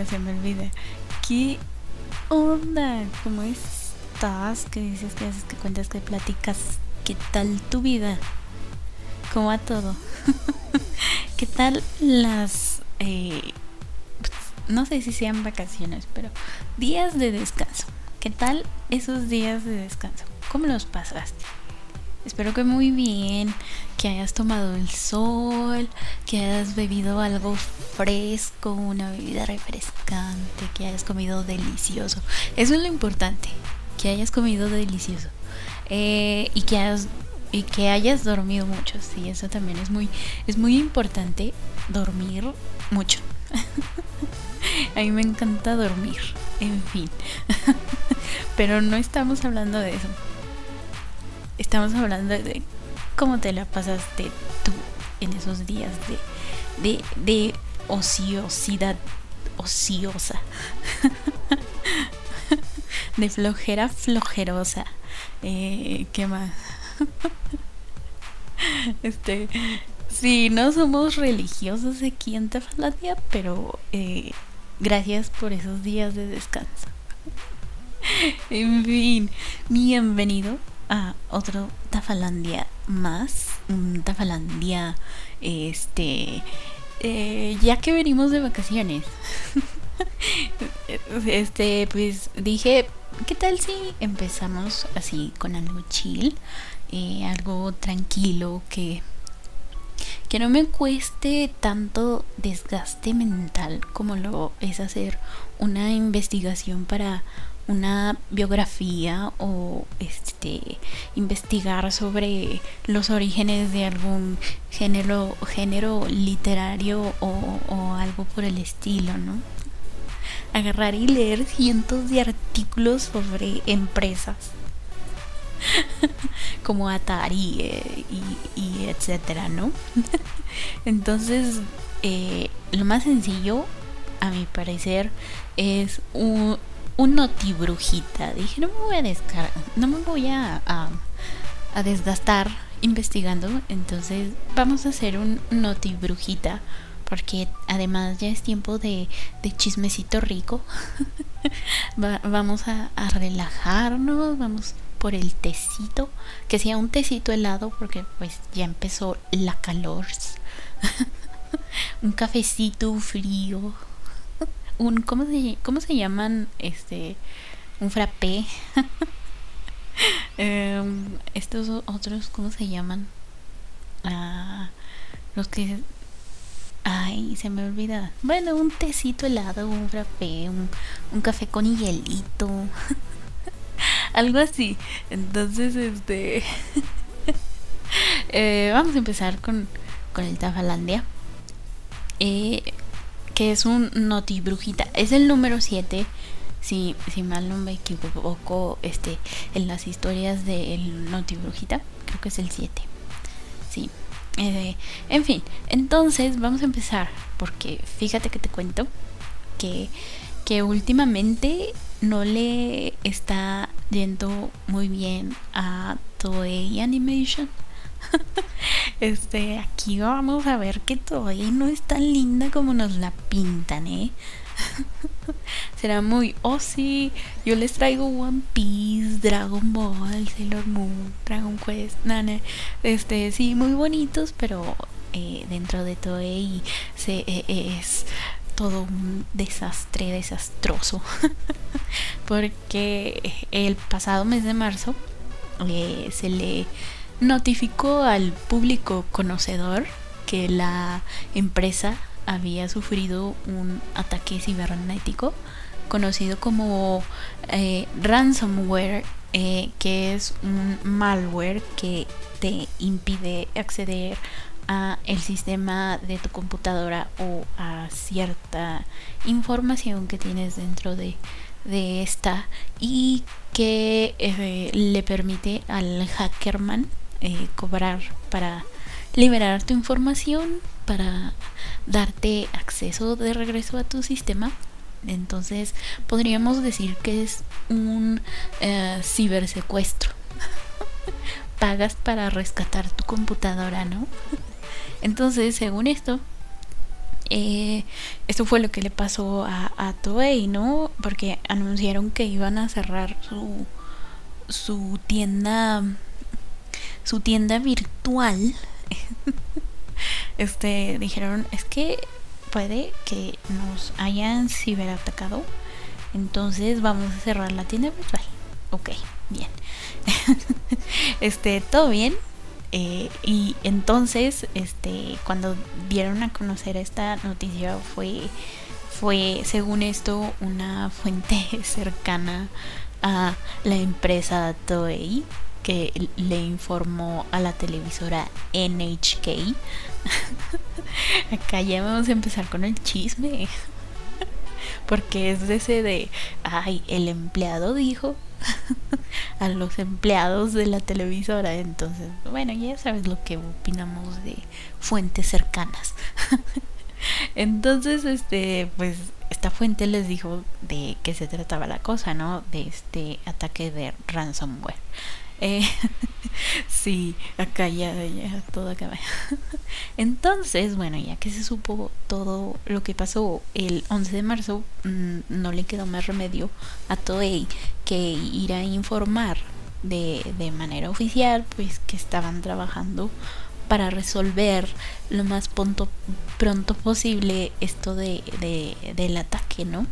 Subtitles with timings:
[0.00, 0.70] olvida, se me olvida.
[1.26, 1.58] ¿Qué
[2.28, 3.04] onda?
[3.24, 4.66] ¿Cómo estás?
[4.70, 5.14] ¿Qué dices?
[5.14, 5.44] ¿Qué haces?
[5.44, 5.88] ¿Qué cuentas?
[5.88, 6.58] ¿Qué platicas?
[7.04, 8.18] ¿Qué tal tu vida?
[9.32, 9.94] ¿Cómo va todo?
[11.36, 12.82] ¿Qué tal las...
[12.98, 13.52] Eh,
[14.68, 16.30] no sé si sean vacaciones, pero
[16.76, 17.86] días de descanso?
[18.20, 20.24] ¿Qué tal esos días de descanso?
[20.52, 21.44] ¿Cómo los pasaste?
[22.24, 23.54] Espero que muy bien,
[23.96, 25.88] que hayas tomado el sol,
[26.26, 32.20] que hayas bebido algo fresco, una bebida refrescante, que hayas comido delicioso.
[32.56, 33.48] Eso es lo importante,
[34.00, 35.28] que hayas comido delicioso.
[35.88, 37.08] Eh, y que hayas
[37.52, 38.98] y que hayas dormido mucho.
[39.00, 40.08] Sí, eso también es muy
[40.46, 41.54] es muy importante
[41.88, 42.44] dormir
[42.90, 43.20] mucho.
[44.94, 46.20] A mí me encanta dormir,
[46.60, 47.10] en fin.
[48.56, 50.08] Pero no estamos hablando de eso.
[51.60, 52.62] Estamos hablando de
[53.16, 54.30] cómo te la pasaste
[54.64, 54.72] tú
[55.20, 55.92] en esos días
[56.82, 57.54] de, de, de
[57.86, 58.96] ociosidad
[59.58, 60.40] ociosa.
[63.18, 64.86] de flojera flojerosa.
[65.42, 66.50] Eh, ¿Qué más?
[69.02, 69.50] este,
[70.08, 74.30] sí, no somos religiosos aquí en Tafalandia, pero eh,
[74.78, 76.88] gracias por esos días de descanso.
[78.48, 79.30] en fin,
[79.68, 80.56] bienvenido
[80.90, 83.46] a otro Tafalandia más.
[83.68, 84.96] Un Tafalandia,
[85.40, 86.42] este.
[87.00, 89.04] Eh, ya que venimos de vacaciones.
[91.26, 92.86] este, pues dije,
[93.26, 96.36] ¿qué tal si empezamos así con algo chill?
[96.92, 99.02] Eh, algo tranquilo que
[100.28, 105.18] que no me cueste tanto desgaste mental como lo es hacer
[105.58, 107.24] una investigación para
[107.68, 110.78] una biografía o este
[111.14, 114.38] investigar sobre los orígenes de algún
[114.70, 119.38] género género literario o, algo por el estilo, ¿no?
[120.52, 124.36] Agarrar y leer cientos de artículos sobre empresas
[126.64, 129.70] como Atari eh, y, y, etcétera, ¿no?
[130.84, 131.60] Entonces,
[132.02, 133.66] eh, lo más sencillo,
[134.20, 135.10] a mi parecer,
[135.56, 136.58] es un,
[137.00, 138.34] un notibrujita.
[138.34, 142.50] Dije, no me voy a descargar, no me voy a, a, desgastar
[142.82, 143.48] investigando.
[143.70, 146.60] Entonces vamos a hacer un notibrujita.
[147.08, 149.08] Porque además ya es tiempo de,
[149.42, 150.60] de chismecito rico.
[151.96, 156.10] vamos a, a relajarnos, vamos por el tecito,
[156.48, 160.06] que sea un tecito helado porque pues ya empezó la calor.
[162.02, 163.72] un cafecito frío
[164.80, 166.48] un ¿cómo se, cómo se llaman?
[166.58, 167.16] Este
[167.80, 168.44] un frappé.
[170.38, 173.06] Em, estos otros ¿cómo se llaman?
[174.02, 174.70] Ah,
[175.36, 175.78] los que
[176.82, 178.10] Ay, se me olvida.
[178.22, 180.70] Bueno, un tecito helado, un frappé, un,
[181.12, 182.48] un café con hielito.
[184.14, 184.78] Algo así.
[185.10, 186.42] Entonces, este.
[188.30, 189.68] eh, vamos a empezar con,
[190.14, 191.04] con el Tafalandia.
[192.18, 192.62] Eh,
[193.40, 194.86] que es un Noti Brujita.
[194.92, 196.04] Es el número 7.
[196.60, 199.16] Si, si mal no me equivoco, este,
[199.54, 202.82] en las historias del Noti Brujita, creo que es el 7.
[203.70, 203.88] Sí.
[204.36, 204.76] Eh,
[205.08, 207.08] en fin, entonces vamos a empezar.
[207.38, 208.86] Porque fíjate que te cuento
[209.56, 209.88] que,
[210.44, 211.72] que últimamente
[212.02, 217.48] no le está yendo muy bien a Toei Animation.
[219.00, 223.86] este, aquí vamos a ver que todavía no es tan linda como nos la pintan,
[223.86, 224.10] ¿eh?
[225.80, 227.12] Será muy, oh sí,
[227.44, 232.40] yo les traigo One Piece, Dragon Ball, Sailor Moon, Dragon Quest, nana,
[232.82, 234.76] este, sí, muy bonitos, pero
[235.12, 238.06] eh, dentro de todo se, eh, es
[238.54, 241.00] todo un desastre desastroso
[242.28, 244.94] porque el pasado mes de marzo
[245.66, 246.66] eh, se le
[247.20, 249.86] notificó al público conocedor
[250.26, 251.02] que la
[251.34, 251.96] empresa
[252.26, 255.34] había sufrido un ataque cibernético
[255.88, 257.02] conocido como
[257.48, 262.06] eh, ransomware, eh, que es un malware que
[262.38, 264.16] te impide acceder
[264.68, 268.84] a el sistema de tu computadora o a cierta
[269.24, 271.16] información que tienes dentro de,
[271.64, 272.46] de esta
[272.78, 276.86] y que eh, le permite al hackerman
[277.20, 278.00] eh, cobrar
[278.30, 278.64] para
[279.14, 281.32] liberar tu información, para
[281.86, 284.50] darte acceso de regreso a tu sistema.
[285.06, 285.74] Entonces
[286.06, 288.20] podríamos decir que es un
[288.60, 290.12] eh, cibersecuestro.
[291.58, 294.06] Pagas para rescatar tu computadora, ¿no?
[295.02, 296.20] Entonces, según esto,
[297.32, 297.84] Eh,
[298.26, 300.90] esto fue lo que le pasó a, a Toei, ¿no?
[301.00, 303.66] Porque anunciaron que iban a cerrar su,
[304.48, 305.84] su tienda
[307.04, 308.54] su tienda virtual
[310.38, 311.98] este dijeron es que
[312.50, 315.44] puede que nos hayan ciberatacado
[316.14, 318.22] entonces vamos a cerrar la tienda virtual
[318.70, 318.90] ok
[319.30, 319.48] bien.
[321.20, 322.14] Este todo bien
[322.72, 325.56] eh, y entonces este cuando
[325.88, 328.22] dieron a conocer esta noticia fue
[329.00, 332.48] fue según esto una fuente cercana
[333.02, 335.24] a la empresa Toei
[335.62, 339.54] que le informó a la televisora NHK.
[341.32, 343.48] Acá ya vamos a empezar con el chisme.
[344.86, 346.08] Porque es ese de,
[346.42, 348.16] ay, el empleado dijo
[349.38, 351.54] a los empleados de la televisora.
[351.54, 354.36] Entonces, bueno, ya sabes lo que opinamos de
[354.80, 355.94] fuentes cercanas.
[357.34, 358.96] Entonces, este, pues
[359.30, 362.42] esta fuente les dijo de qué se trataba la cosa, ¿no?
[362.50, 364.76] De este ataque de ransomware.
[365.40, 365.62] Eh,
[366.68, 368.98] sí, acá ya, ya todo acaba.
[369.96, 375.18] Entonces, bueno, ya que se supo todo lo que pasó el 11 de marzo, mm,
[375.28, 376.50] no le quedó más remedio
[376.88, 377.46] a Toei
[377.84, 379.38] que ir a informar
[379.82, 383.10] de, de manera oficial, pues que estaban trabajando
[383.70, 384.68] para resolver
[385.10, 385.88] lo más pronto,
[386.38, 388.22] pronto posible esto de,
[388.96, 389.86] del ataque, ¿no?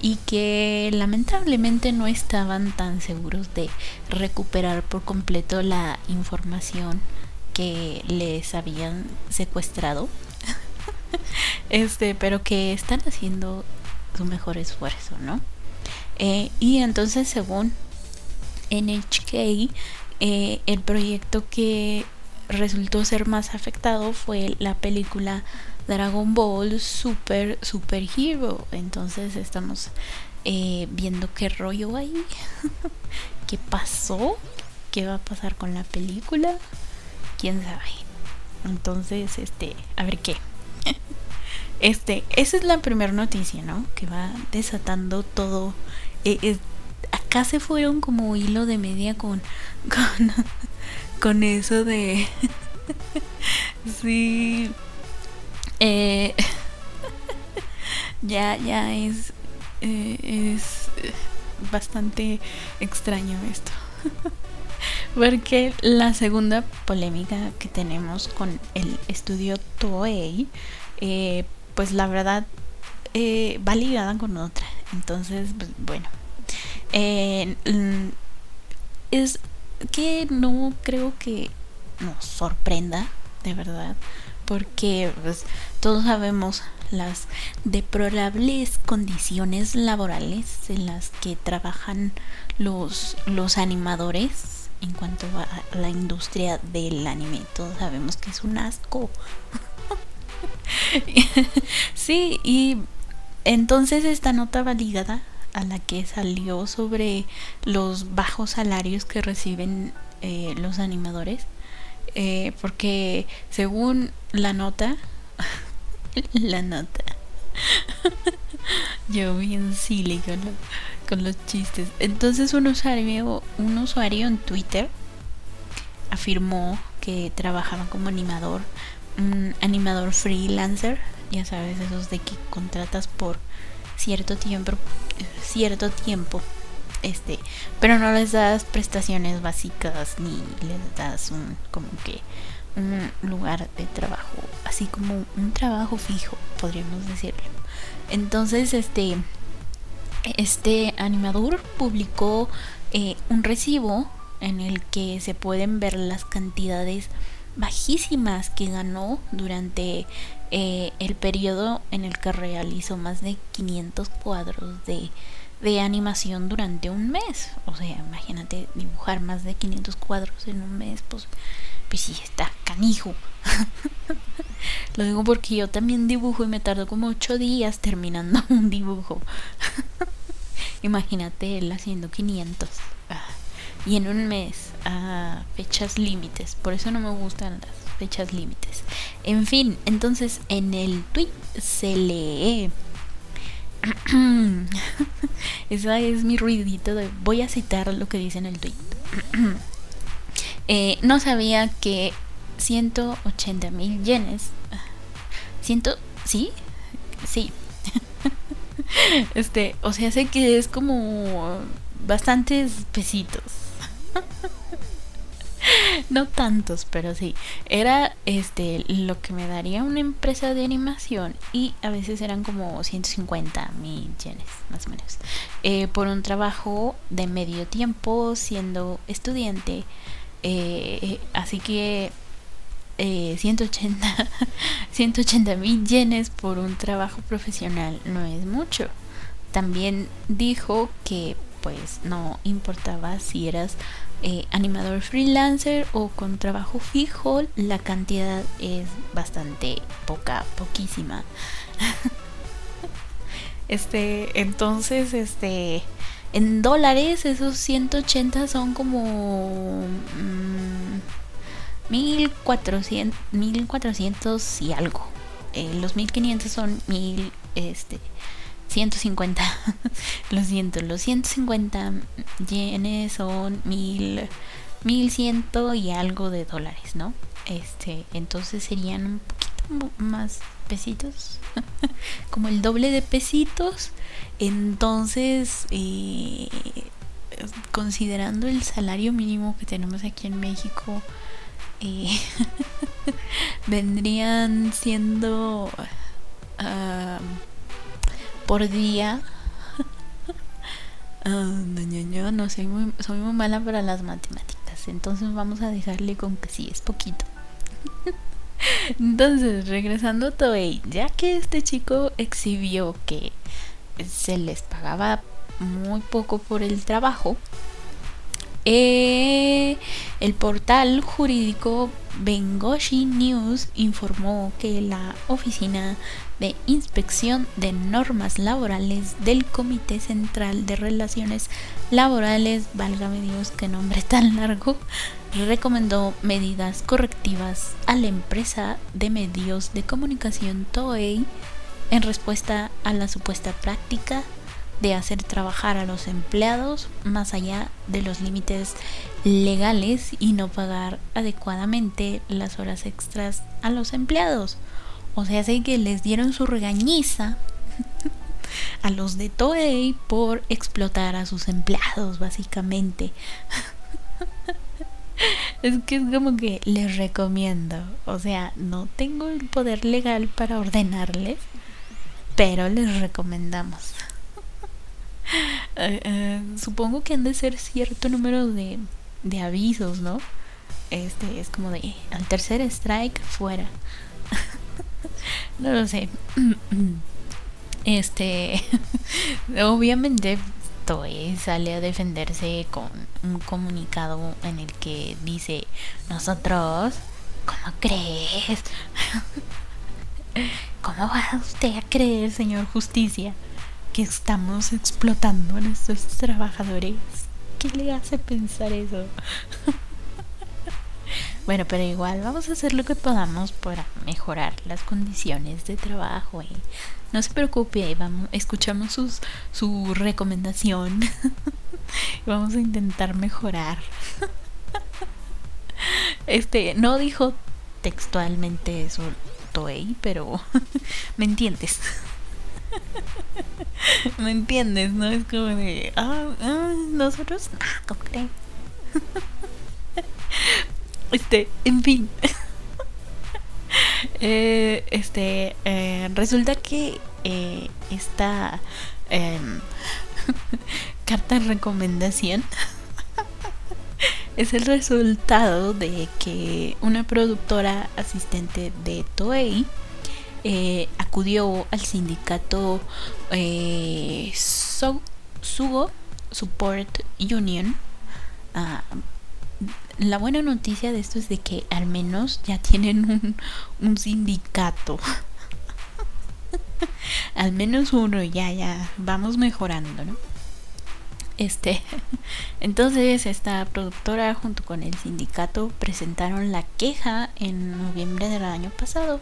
[0.00, 3.70] Y que lamentablemente no estaban tan seguros de
[4.10, 7.00] recuperar por completo la información
[7.54, 10.08] que les habían secuestrado.
[11.70, 13.64] este, pero que están haciendo
[14.16, 15.40] su mejor esfuerzo, ¿no?
[16.18, 17.72] Eh, y entonces, según
[18.70, 19.70] NHK,
[20.20, 22.04] eh, el proyecto que
[22.48, 25.44] resultó ser más afectado fue la película
[25.86, 28.66] Dragon Ball Super Super Hero.
[28.72, 29.90] Entonces estamos
[30.44, 32.12] eh, viendo qué rollo hay,
[33.46, 34.38] qué pasó,
[34.90, 36.58] qué va a pasar con la película,
[37.38, 37.82] quién sabe.
[38.64, 40.36] Entonces, este, a ver qué.
[41.78, 43.84] Este, esa es la primera noticia, ¿no?
[43.94, 45.74] Que va desatando todo.
[46.24, 46.56] Eh,
[47.12, 49.42] acá se fueron como hilo de media con,
[49.90, 50.32] con
[51.20, 52.26] con eso de...
[54.00, 54.70] sí.
[55.80, 56.34] Eh,
[58.22, 59.32] ya, ya es...
[59.80, 60.88] Eh, es
[61.70, 62.40] bastante
[62.80, 63.72] extraño esto.
[65.14, 70.48] Porque la segunda polémica que tenemos con el estudio Toei,
[71.00, 71.44] eh,
[71.74, 72.46] pues la verdad
[73.66, 74.66] va ligada con otra.
[74.92, 76.06] Entonces, pues, bueno.
[79.10, 79.38] es
[79.90, 81.50] que no creo que
[82.00, 83.06] nos sorprenda,
[83.42, 83.96] de verdad,
[84.46, 85.44] porque pues,
[85.80, 87.26] todos sabemos las
[87.64, 92.12] deplorables condiciones laborales en las que trabajan
[92.58, 97.42] los, los animadores en cuanto a la industria del anime.
[97.54, 99.10] Todos sabemos que es un asco.
[101.94, 102.78] sí, y
[103.44, 105.22] entonces esta nota validada
[105.52, 107.24] a la que salió sobre
[107.64, 111.46] los bajos salarios que reciben eh, los animadores.
[112.18, 114.96] Eh, porque según la nota,
[116.32, 117.04] la nota,
[119.08, 120.40] yo bien silly con,
[121.06, 121.88] con los chistes.
[121.98, 124.88] Entonces un usuario, un usuario en Twitter
[126.10, 128.62] afirmó que trabajaba como animador,
[129.18, 130.98] un animador freelancer,
[131.30, 133.38] ya sabes, esos de que contratas por
[133.98, 134.72] cierto tiempo,
[135.42, 136.40] cierto tiempo,
[137.02, 137.38] este,
[137.80, 140.36] pero no les das prestaciones básicas ni
[140.66, 142.20] les das un como que
[142.76, 147.42] un lugar de trabajo, así como un trabajo fijo, podríamos decirlo.
[148.10, 149.16] Entonces, este
[150.36, 152.48] este animador publicó
[152.92, 154.08] eh, un recibo
[154.40, 157.08] en el que se pueden ver las cantidades
[157.56, 160.06] bajísimas que ganó durante
[160.50, 165.10] eh, el periodo en el que realizó más de 500 cuadros de,
[165.60, 167.50] de animación durante un mes.
[167.64, 171.26] O sea, imagínate dibujar más de 500 cuadros en un mes, pues,
[171.88, 173.14] pues sí, está canijo.
[174.96, 179.20] Lo digo porque yo también dibujo y me tardo como 8 días terminando un dibujo.
[180.82, 182.68] Imagínate él haciendo 500.
[183.10, 183.24] Ah,
[183.84, 186.56] y en un mes, a fechas límites.
[186.56, 188.82] Por eso no me gustan las fechas límites.
[189.24, 192.70] En fin, entonces en el tweet se lee.
[195.70, 197.08] Esa es mi ruidito de.
[197.22, 198.74] Voy a citar lo que dice en el tweet.
[200.68, 202.12] Eh, no sabía que
[202.58, 204.50] 180 mil yenes.
[205.62, 205.82] 100,
[206.24, 206.50] ¿Sí?
[207.24, 207.52] Sí.
[209.36, 211.60] este, o sea, sé que es como
[212.04, 213.42] bastantes pesitos.
[216.10, 217.34] no tantos, pero sí.
[217.66, 222.82] Era este lo que me daría una empresa de animación y a veces eran como
[222.82, 225.18] 150 mil yenes, más o menos.
[225.62, 229.84] Eh, por un trabajo de medio tiempo siendo estudiante.
[230.42, 232.12] Eh, así que
[232.98, 234.28] 180
[234.92, 238.88] 180 mil yenes por un trabajo profesional no es mucho.
[239.52, 243.74] También dijo que pues no importaba si eras
[244.22, 251.22] eh, animador freelancer o con trabajo fijo, la cantidad es bastante poca, poquísima.
[253.68, 255.82] este, entonces, este,
[256.32, 259.84] en dólares esos 180 son como
[261.90, 265.06] 1400, mm, 1400 y algo.
[265.52, 267.98] Eh, los 1500 son 1000, este,
[268.76, 269.42] 150.
[270.30, 271.94] Lo siento, los 150
[272.46, 274.28] yenes son mil,
[274.84, 277.14] mil ciento y algo de dólares, ¿no?
[277.46, 281.38] Este, entonces serían un poquito más pesitos,
[282.30, 283.92] como el doble de pesitos.
[284.38, 286.50] Entonces, eh,
[287.72, 291.00] considerando el salario mínimo que tenemos aquí en México,
[291.80, 292.20] eh,
[293.66, 295.70] vendrían siendo
[296.58, 297.55] uh,
[298.46, 299.20] por día.
[301.28, 301.60] Ah,
[302.32, 304.86] no, soy muy, soy muy mala para las matemáticas.
[304.86, 307.24] Entonces vamos a dejarle con que sí, es poquito.
[309.00, 313.32] Entonces, regresando a Toei, ya que este chico exhibió que
[314.08, 315.20] se les pagaba
[315.58, 317.36] muy poco por el trabajo,
[318.68, 319.78] eh,
[320.18, 325.96] el portal jurídico Bengoshi News informó que la Oficina
[326.40, 331.48] de Inspección de Normas Laborales del Comité Central de Relaciones
[331.92, 334.76] Laborales, válgame Dios, qué nombre tan largo,
[335.46, 341.24] recomendó medidas correctivas a la empresa de medios de comunicación Toei
[341.92, 344.24] en respuesta a la supuesta práctica
[344.80, 348.74] de hacer trabajar a los empleados más allá de los límites
[349.24, 354.58] legales y no pagar adecuadamente las horas extras a los empleados.
[355.14, 357.38] O sea, sé que les dieron su regañiza
[358.82, 363.12] a los de Toei por explotar a sus empleados, básicamente.
[365.62, 367.76] es que es como que les recomiendo.
[368.04, 371.38] O sea, no tengo el poder legal para ordenarles,
[372.36, 373.94] pero les recomendamos.
[375.78, 378.78] Eh, eh, supongo que han de ser cierto número de,
[379.24, 380.18] de avisos, ¿no?
[380.90, 383.66] Este es como de al tercer strike fuera.
[385.58, 386.08] no lo sé.
[387.84, 388.60] Este,
[389.62, 390.36] obviamente
[390.86, 392.90] Toei sale a defenderse con
[393.22, 395.68] un comunicado en el que dice,
[396.08, 396.94] nosotros,
[397.44, 398.64] ¿cómo crees?
[400.82, 403.34] ¿Cómo va usted a creer, señor justicia?
[403.96, 406.96] Que estamos explotando a nuestros trabajadores.
[407.58, 409.06] ¿Qué le hace pensar eso?
[411.46, 416.42] bueno, pero igual vamos a hacer lo que podamos para mejorar las condiciones de trabajo.
[416.42, 416.48] ¿eh?
[417.14, 421.00] No se preocupe, vamos, escuchamos sus, su recomendación.
[422.26, 423.78] vamos a intentar mejorar.
[426.26, 427.32] este, no dijo
[427.80, 429.04] textualmente eso
[429.52, 430.38] Toei, pero
[431.16, 431.80] me entiendes.
[434.18, 434.92] ¿Me entiendes?
[434.92, 435.06] ¿No?
[435.08, 438.00] Es como de, ah, ah nosotros, ah, ¿cómo
[441.12, 442.08] este, en fin.
[444.20, 448.60] eh, este, eh, resulta que eh, esta
[449.10, 449.60] em,
[451.04, 452.42] carta de recomendación
[454.36, 459.66] es el resultado de que una productora asistente de Toei
[460.48, 462.80] eh, acudió al sindicato
[463.32, 465.90] eh, Sugo
[466.30, 467.74] Support Union.
[468.54, 468.84] Ah,
[469.98, 473.34] la buena noticia de esto es de que al menos ya tienen un,
[473.80, 475.00] un sindicato.
[477.34, 480.16] al menos uno, ya, ya, vamos mejorando, ¿no?
[481.38, 481.82] Este,
[482.60, 489.20] entonces esta productora junto con el sindicato presentaron la queja en noviembre del año pasado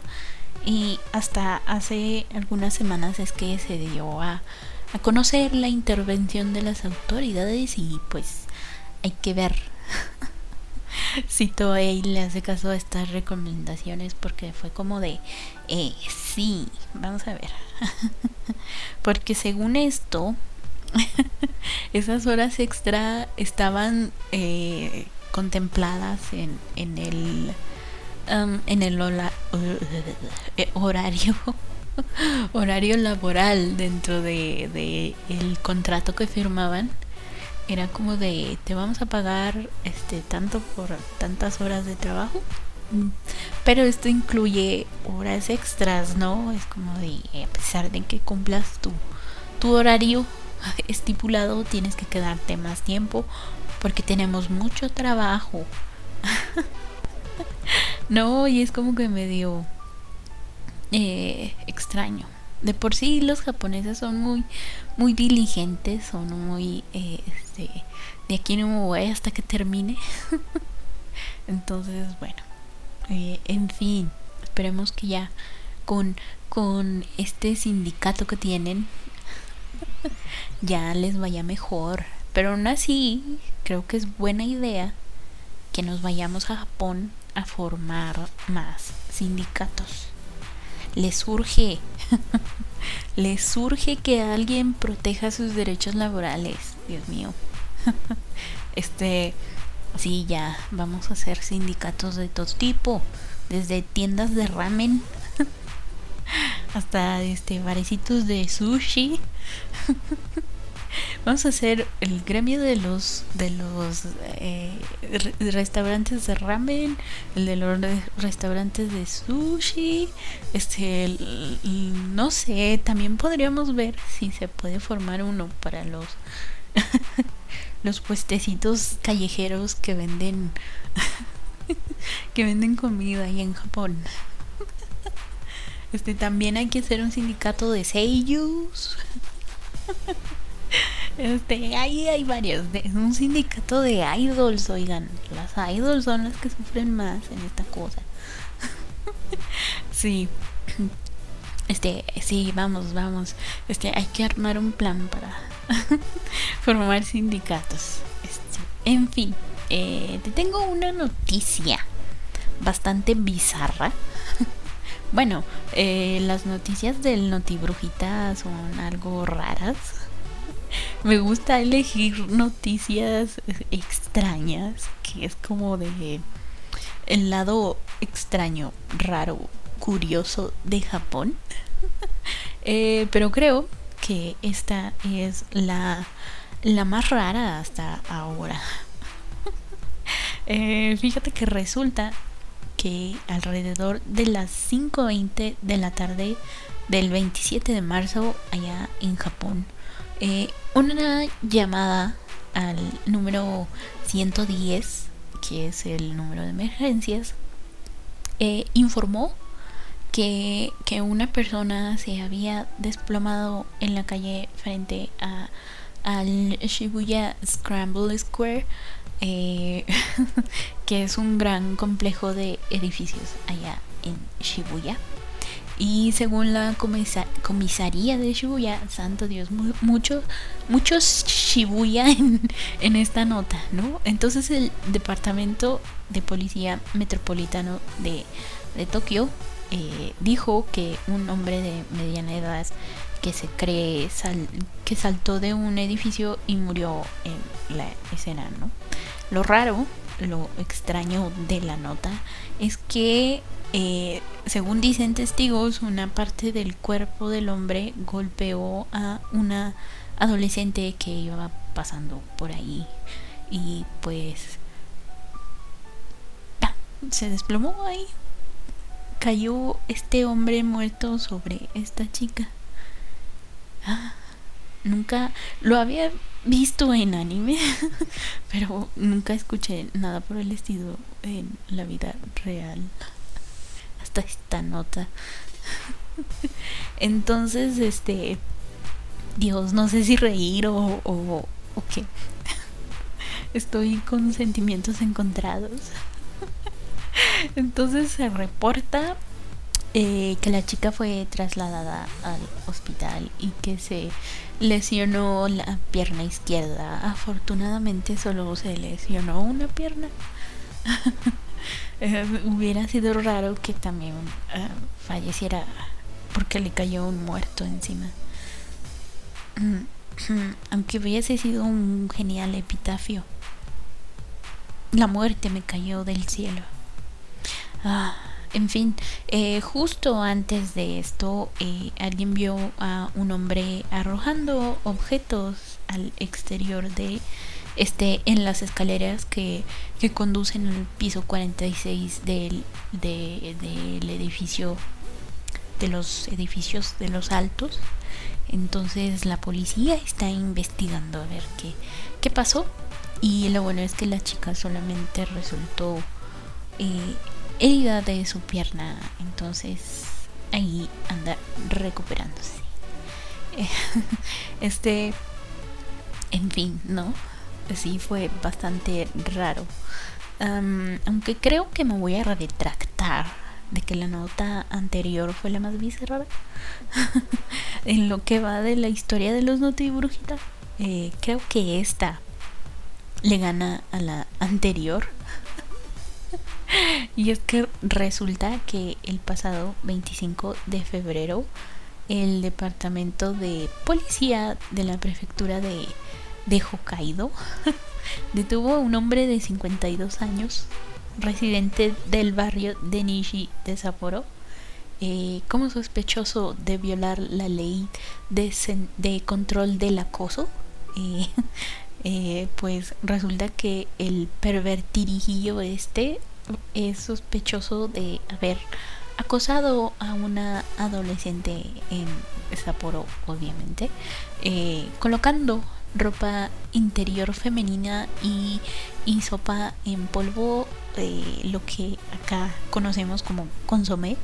[0.65, 4.41] y hasta hace algunas semanas es que se dio a,
[4.93, 8.45] a conocer la intervención de las autoridades y pues
[9.03, 9.55] hay que ver
[11.29, 15.19] Cito a y le hace caso a estas recomendaciones porque fue como de,
[15.67, 17.49] eh, sí, vamos a ver.
[19.01, 20.35] porque según esto,
[21.93, 27.53] esas horas extra estaban eh, contempladas en, en el
[28.31, 29.01] um, en el
[30.73, 31.35] horario
[32.53, 36.89] horario laboral dentro de, de el contrato que firmaban
[37.67, 42.41] era como de te vamos a pagar este tanto por tantas horas de trabajo
[42.91, 43.07] mm.
[43.63, 44.85] pero esto incluye
[45.17, 48.91] horas extras no es como de a pesar de que cumplas tu
[49.59, 50.25] tu horario
[50.87, 53.25] estipulado tienes que quedarte más tiempo
[53.81, 55.65] porque tenemos mucho trabajo
[58.09, 59.65] no y es como que medio
[60.91, 62.27] eh, extraño.
[62.61, 64.43] De por sí los japoneses son muy
[64.97, 67.69] muy diligentes son muy eh, este,
[68.29, 69.97] de aquí no me voy hasta que termine.
[71.47, 72.41] Entonces bueno
[73.09, 74.11] eh, en fin
[74.43, 75.31] esperemos que ya
[75.85, 76.15] con
[76.49, 78.87] con este sindicato que tienen
[80.61, 82.05] ya les vaya mejor.
[82.33, 84.93] Pero aún así creo que es buena idea
[85.71, 90.15] que nos vayamos a Japón a formar más sindicatos
[90.95, 91.77] les surge
[93.15, 96.57] les surge que alguien proteja sus derechos laborales.
[96.87, 97.33] Dios mío.
[98.75, 99.33] este,
[99.97, 103.01] sí, ya, vamos a hacer sindicatos de todo tipo,
[103.49, 105.01] desde tiendas de ramen
[106.73, 109.19] hasta este barecitos de sushi.
[111.25, 114.03] Vamos a hacer el gremio de los de los
[114.35, 114.71] eh,
[115.39, 116.97] restaurantes de ramen,
[117.35, 117.79] el de los
[118.17, 120.09] restaurantes de sushi,
[120.53, 121.17] este,
[122.13, 126.05] no sé, también podríamos ver si se puede formar uno para los
[127.83, 130.51] los puestecitos callejeros que venden
[132.33, 133.97] que venden comida ahí en Japón.
[135.93, 138.97] Este también hay que hacer un sindicato de seiyus.
[141.17, 142.71] Este, ahí hay varios.
[142.71, 145.09] De, un sindicato de idols, oigan.
[145.33, 148.01] Las idols son las que sufren más en esta cosa.
[149.91, 150.27] sí.
[151.67, 153.35] Este, sí, vamos, vamos.
[153.67, 155.33] Este, hay que armar un plan para
[156.61, 157.99] formar sindicatos.
[158.23, 159.33] Este, en fin,
[159.69, 161.79] eh, te tengo una noticia
[162.59, 163.93] bastante bizarra.
[165.11, 170.04] bueno, eh, las noticias del Notibrujita son algo raras
[171.03, 176.19] me gusta elegir noticias extrañas, que es como de
[177.07, 179.39] el lado extraño, raro,
[179.79, 181.35] curioso de Japón.
[182.67, 183.69] Eh, pero creo
[184.01, 186.07] que esta es la,
[186.63, 188.59] la más rara hasta ahora.
[190.47, 192.11] Eh, fíjate que resulta
[192.75, 196.37] que alrededor de las 5.20 de la tarde
[196.87, 199.65] del 27 de marzo allá en Japón
[200.19, 202.15] eh, una llamada
[202.53, 203.67] al número
[204.07, 205.07] 110,
[205.47, 207.33] que es el número de emergencias,
[208.39, 209.33] eh, informó
[210.11, 215.49] que, que, una persona se había desplomado en la calle frente a,
[216.03, 218.65] al Shibuya Scramble Square,
[219.21, 219.85] eh,
[220.85, 224.97] que es un gran complejo de edificios allá en Shibuya.
[225.77, 226.73] Y según la
[227.41, 229.49] comisaría de Shibuya, santo Dios,
[229.81, 230.23] muchos
[230.69, 233.99] muchos Shibuya en, esta nota, ¿no?
[234.05, 238.23] Entonces el Departamento de Policía Metropolitano de,
[238.75, 239.29] de Tokio
[239.71, 242.65] eh, dijo que un hombre de mediana edad
[243.21, 244.07] que se cree
[244.85, 248.69] que saltó de un edificio y murió en la escena, ¿no?
[249.31, 249.87] Lo raro,
[250.19, 252.11] lo extraño de la nota
[252.59, 253.41] es que
[253.77, 259.73] eh, según dicen testigos, una parte del cuerpo del hombre golpeó a una
[260.17, 262.87] adolescente que iba pasando por ahí
[263.51, 264.59] y pues
[267.11, 268.05] se desplomó ahí.
[269.19, 272.47] Cayó este hombre muerto sobre esta chica.
[273.85, 274.13] Ah,
[274.85, 276.13] nunca lo había
[276.45, 277.57] visto en anime,
[278.53, 282.81] pero nunca escuché nada por el estilo en la vida real
[284.21, 285.07] esta nota.
[286.99, 288.37] Entonces, este,
[289.37, 291.47] Dios, no sé si reír o, o,
[291.93, 292.05] qué.
[293.53, 295.71] Estoy con sentimientos encontrados.
[297.55, 299.15] Entonces se reporta
[299.93, 304.09] eh, que la chica fue trasladada al hospital y que se
[304.59, 307.09] lesionó la pierna izquierda.
[307.09, 310.07] Afortunadamente solo se lesionó una pierna.
[312.01, 314.13] Eh, hubiera sido raro que también
[314.53, 314.67] eh,
[315.07, 315.63] falleciera
[316.33, 318.07] porque le cayó un muerto encima.
[320.71, 323.23] Aunque hubiese sido un genial epitafio.
[324.91, 326.61] La muerte me cayó del cielo.
[327.83, 328.15] Ah,
[328.53, 328.95] en fin,
[329.27, 331.51] eh, justo antes de esto,
[331.99, 337.19] alguien vio a un hombre arrojando objetos al exterior de
[337.75, 339.63] este en las escaleras que,
[339.99, 344.77] que conducen al piso 46 del, del edificio
[345.79, 347.79] de los edificios de los altos.
[348.47, 351.73] Entonces la policía está investigando a ver qué,
[352.21, 352.65] qué pasó.
[353.21, 355.97] Y lo bueno es que la chica solamente resultó
[356.79, 357.15] eh,
[357.59, 358.97] herida de su pierna.
[359.19, 360.03] Entonces
[360.51, 361.37] ahí anda
[361.69, 362.53] recuperándose.
[364.61, 365.13] Este
[366.31, 367.13] en fin no
[367.73, 369.65] sí fue bastante raro.
[370.39, 373.25] aunque creo que me voy a retractar
[373.71, 376.25] de que la nota anterior fue la más bizarra
[377.85, 380.39] en lo que va de la historia de los notibrujitas.
[380.77, 382.19] Eh, creo que esta
[383.21, 385.07] le gana a la anterior.
[387.15, 391.45] y es que resulta que el pasado 25 de febrero
[392.09, 395.87] el departamento de policía de la prefectura de
[396.45, 397.31] de Hokkaido
[398.33, 400.65] detuvo a un hombre de 52 años,
[401.19, 404.25] residente del barrio de Nishi de Sapporo,
[405.01, 407.87] eh, como sospechoso de violar la ley
[408.29, 408.53] de,
[408.97, 410.47] de control del acoso.
[410.97, 411.27] Eh,
[412.05, 416.21] eh, pues resulta que el pervertirijillo este
[416.73, 418.57] es sospechoso de haber
[419.17, 422.05] acosado a una adolescente en
[422.55, 423.89] Sapporo, obviamente,
[424.99, 425.61] colocando
[425.95, 428.61] ropa interior femenina y,
[429.21, 434.17] sopa en polvo, eh, lo que acá conocemos como consomé.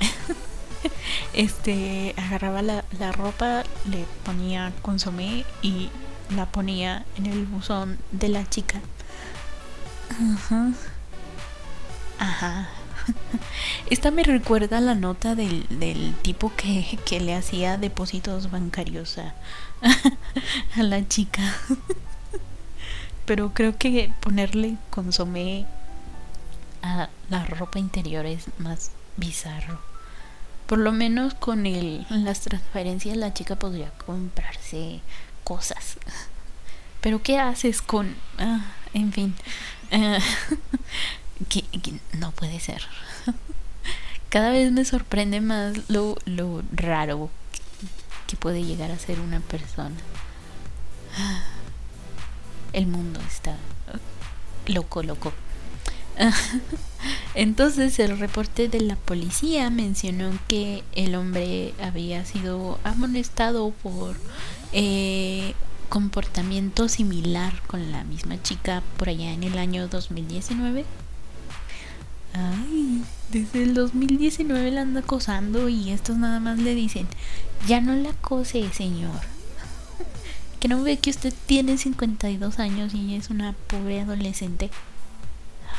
[1.32, 5.90] este agarraba la, la, ropa, le ponía consomé y
[6.34, 8.80] la ponía en el buzón de la chica.
[10.10, 10.72] Ajá.
[12.18, 12.68] Ajá.
[13.90, 19.18] Esta me recuerda la nota del, del tipo que, que, le hacía depósitos bancarios
[20.76, 21.42] a la chica.
[23.24, 25.66] Pero creo que ponerle consomé
[26.82, 29.80] a la ropa interior es más bizarro.
[30.66, 35.00] Por lo menos con el, las transferencias la chica podría comprarse
[35.44, 35.98] cosas.
[37.00, 38.16] Pero ¿qué haces con...
[38.38, 39.34] Ah, en fin.
[39.92, 40.18] Ah,
[41.48, 41.62] que,
[42.14, 42.82] no puede ser.
[44.30, 47.30] Cada vez me sorprende más lo, lo raro
[48.26, 49.96] que puede llegar a ser una persona.
[52.72, 53.56] El mundo está
[54.66, 55.32] loco, loco.
[57.34, 64.16] Entonces el reporte de la policía mencionó que el hombre había sido amonestado por
[64.72, 65.54] eh,
[65.88, 70.84] comportamiento similar con la misma chica por allá en el año 2019.
[72.34, 77.06] Ay, desde el 2019 la anda acosando y estos nada más le dicen,
[77.66, 79.20] ya no la acose, señor.
[80.60, 84.70] que no ve que usted tiene 52 años y es una pobre adolescente.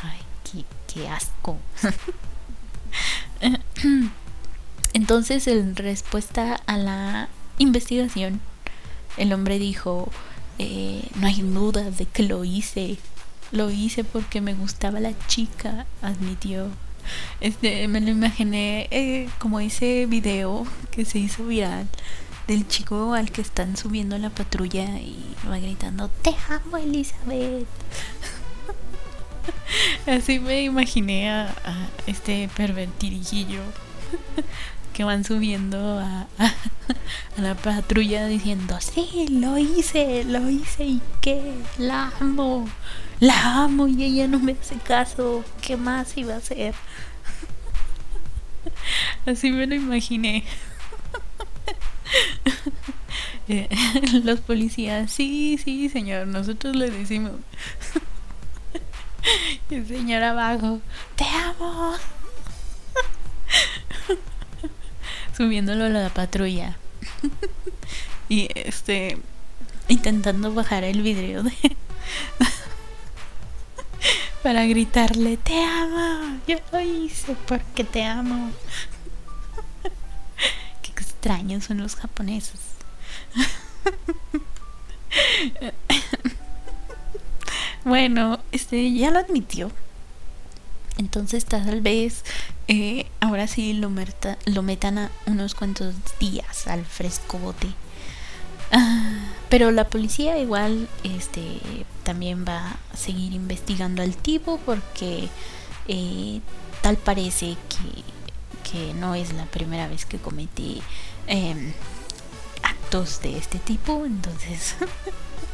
[0.04, 1.58] Ay, qué, asco.
[4.94, 8.42] Entonces, en respuesta a la investigación,
[9.18, 10.12] el hombre dijo,
[10.60, 12.98] eh, no hay duda de que lo hice.
[13.52, 16.70] Lo hice porque me gustaba la chica, admitió.
[17.42, 21.88] Este, me lo imaginé eh, como ese video que se hizo viral
[22.48, 25.18] del chico al que están subiendo la patrulla y
[25.50, 27.68] va gritando, te amo Elizabeth.
[30.08, 31.54] Así me imaginé a,
[32.08, 33.62] este pervertirijillo
[34.94, 41.54] que van subiendo a, a, la patrulla diciendo, sí, lo hice, lo hice y qué,
[41.78, 42.68] la amo
[43.20, 46.76] la amo y ella no me hace caso, ¿qué más iba a hacer?
[49.26, 50.44] Así me lo imaginé.
[53.50, 53.70] Eh,
[54.26, 57.32] los policías, sí, sí, señor, nosotros le decimos.
[59.70, 60.82] el señor abajo,
[61.16, 61.94] te amo.
[65.38, 66.76] Subiéndolo a la patrulla.
[68.28, 69.18] y este,
[69.88, 71.54] intentando bajar el vidrio de
[74.44, 78.52] para gritarle, te amo, yo lo hice porque te amo.
[80.82, 82.60] Qué extraños son los japoneses.
[87.84, 89.72] bueno, este ya lo admitió.
[90.98, 92.24] Entonces tal vez
[92.68, 93.92] eh, ahora sí lo,
[94.46, 97.68] lo metan a unos cuantos días al fresco bote.
[98.72, 99.17] Ah,
[99.50, 101.60] pero la policía igual este
[102.04, 105.30] también va a seguir investigando al tipo porque
[105.88, 106.42] eh,
[106.82, 110.82] tal parece que, que, no es la primera vez que comete
[111.28, 111.74] em,
[112.64, 114.06] actos de este tipo.
[114.06, 114.76] Entonces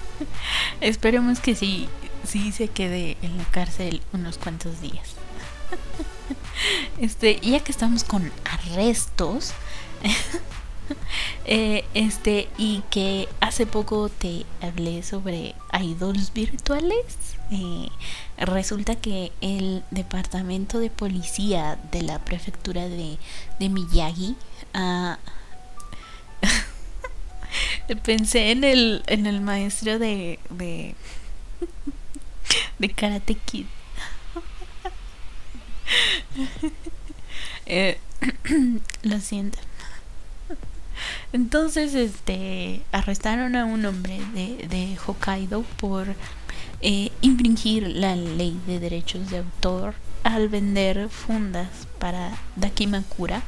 [0.81, 1.87] esperemos que sí,
[2.27, 5.15] sí se quede en la cárcel unos cuantos días.
[6.99, 9.53] Este, ya que estamos con arrestos,
[11.45, 17.87] eh, este, y que hace poco te hablé sobre idols virtuales, eh,
[18.37, 23.17] resulta que el departamento de policía de la prefectura de,
[23.59, 24.35] de Miyagi
[24.73, 25.19] ah,
[28.03, 30.95] pensé en el, en el maestro de, de,
[32.79, 33.65] de Karate Kid
[37.65, 37.97] eh,
[39.03, 39.59] lo siento.
[41.31, 46.07] Entonces, este, arrestaron a un hombre de, de Hokkaido por
[46.81, 53.41] eh, infringir la ley de derechos de autor al vender fundas para Dakimakura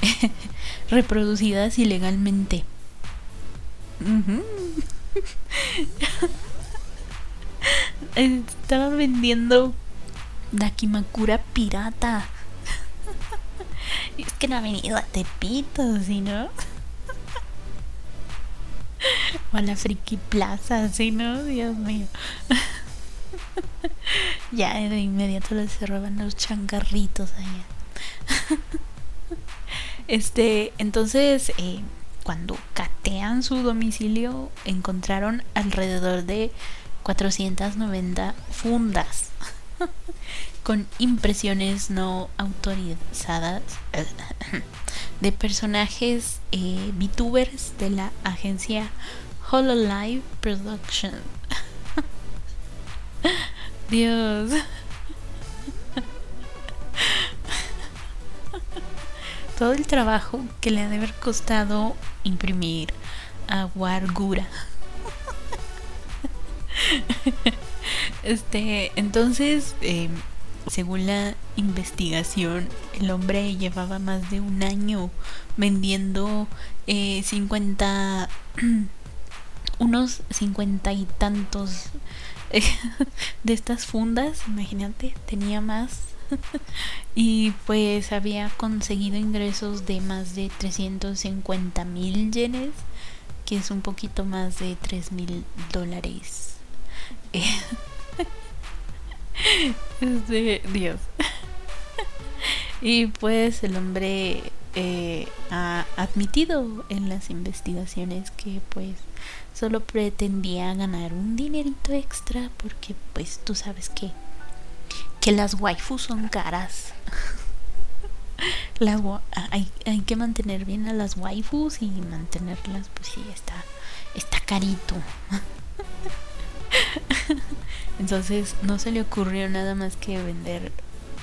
[0.90, 2.64] reproducidas ilegalmente.
[8.14, 9.74] Estaba vendiendo
[10.52, 12.28] Dakimakura pirata.
[14.18, 16.44] Es que no ha venido a Tepito, sino.
[19.52, 22.06] o a la Friki Plaza, si no, Dios mío.
[24.52, 27.64] ya de inmediato les roban los changarritos allá.
[30.08, 31.80] este, entonces, eh,
[32.24, 36.50] cuando catean su domicilio, encontraron alrededor de
[37.02, 39.30] 490 fundas
[40.62, 43.62] con impresiones no autorizadas
[45.20, 48.90] de personajes eh, VTubers de la agencia
[49.50, 51.14] Hololive Production.
[53.90, 54.52] Dios.
[59.58, 62.92] Todo el trabajo que le ha de haber costado imprimir
[63.48, 64.46] a Wargura.
[68.22, 70.10] Este, entonces, em,
[70.70, 72.68] según la investigación,
[73.00, 75.10] el hombre llevaba más de un año
[75.56, 76.48] vendiendo
[76.86, 78.28] eh, 50,
[79.78, 81.86] unos cincuenta y tantos
[83.42, 86.00] de estas fundas, imagínate, tenía más.
[87.14, 92.70] y pues había conseguido ingresos de más de 350 mil yenes,
[93.44, 96.55] que es un poquito más de 3 mil dólares.
[100.00, 101.00] De Dios.
[102.80, 104.42] y pues el hombre
[104.74, 108.94] eh, ha admitido en las investigaciones que pues
[109.54, 114.10] solo pretendía ganar un dinerito extra porque pues tú sabes que
[115.20, 116.92] que las waifus son caras.
[119.50, 123.64] hay, hay que mantener bien a las waifus y mantenerlas pues sí está
[124.14, 124.94] está carito.
[127.98, 130.72] Entonces no se le ocurrió nada más que vender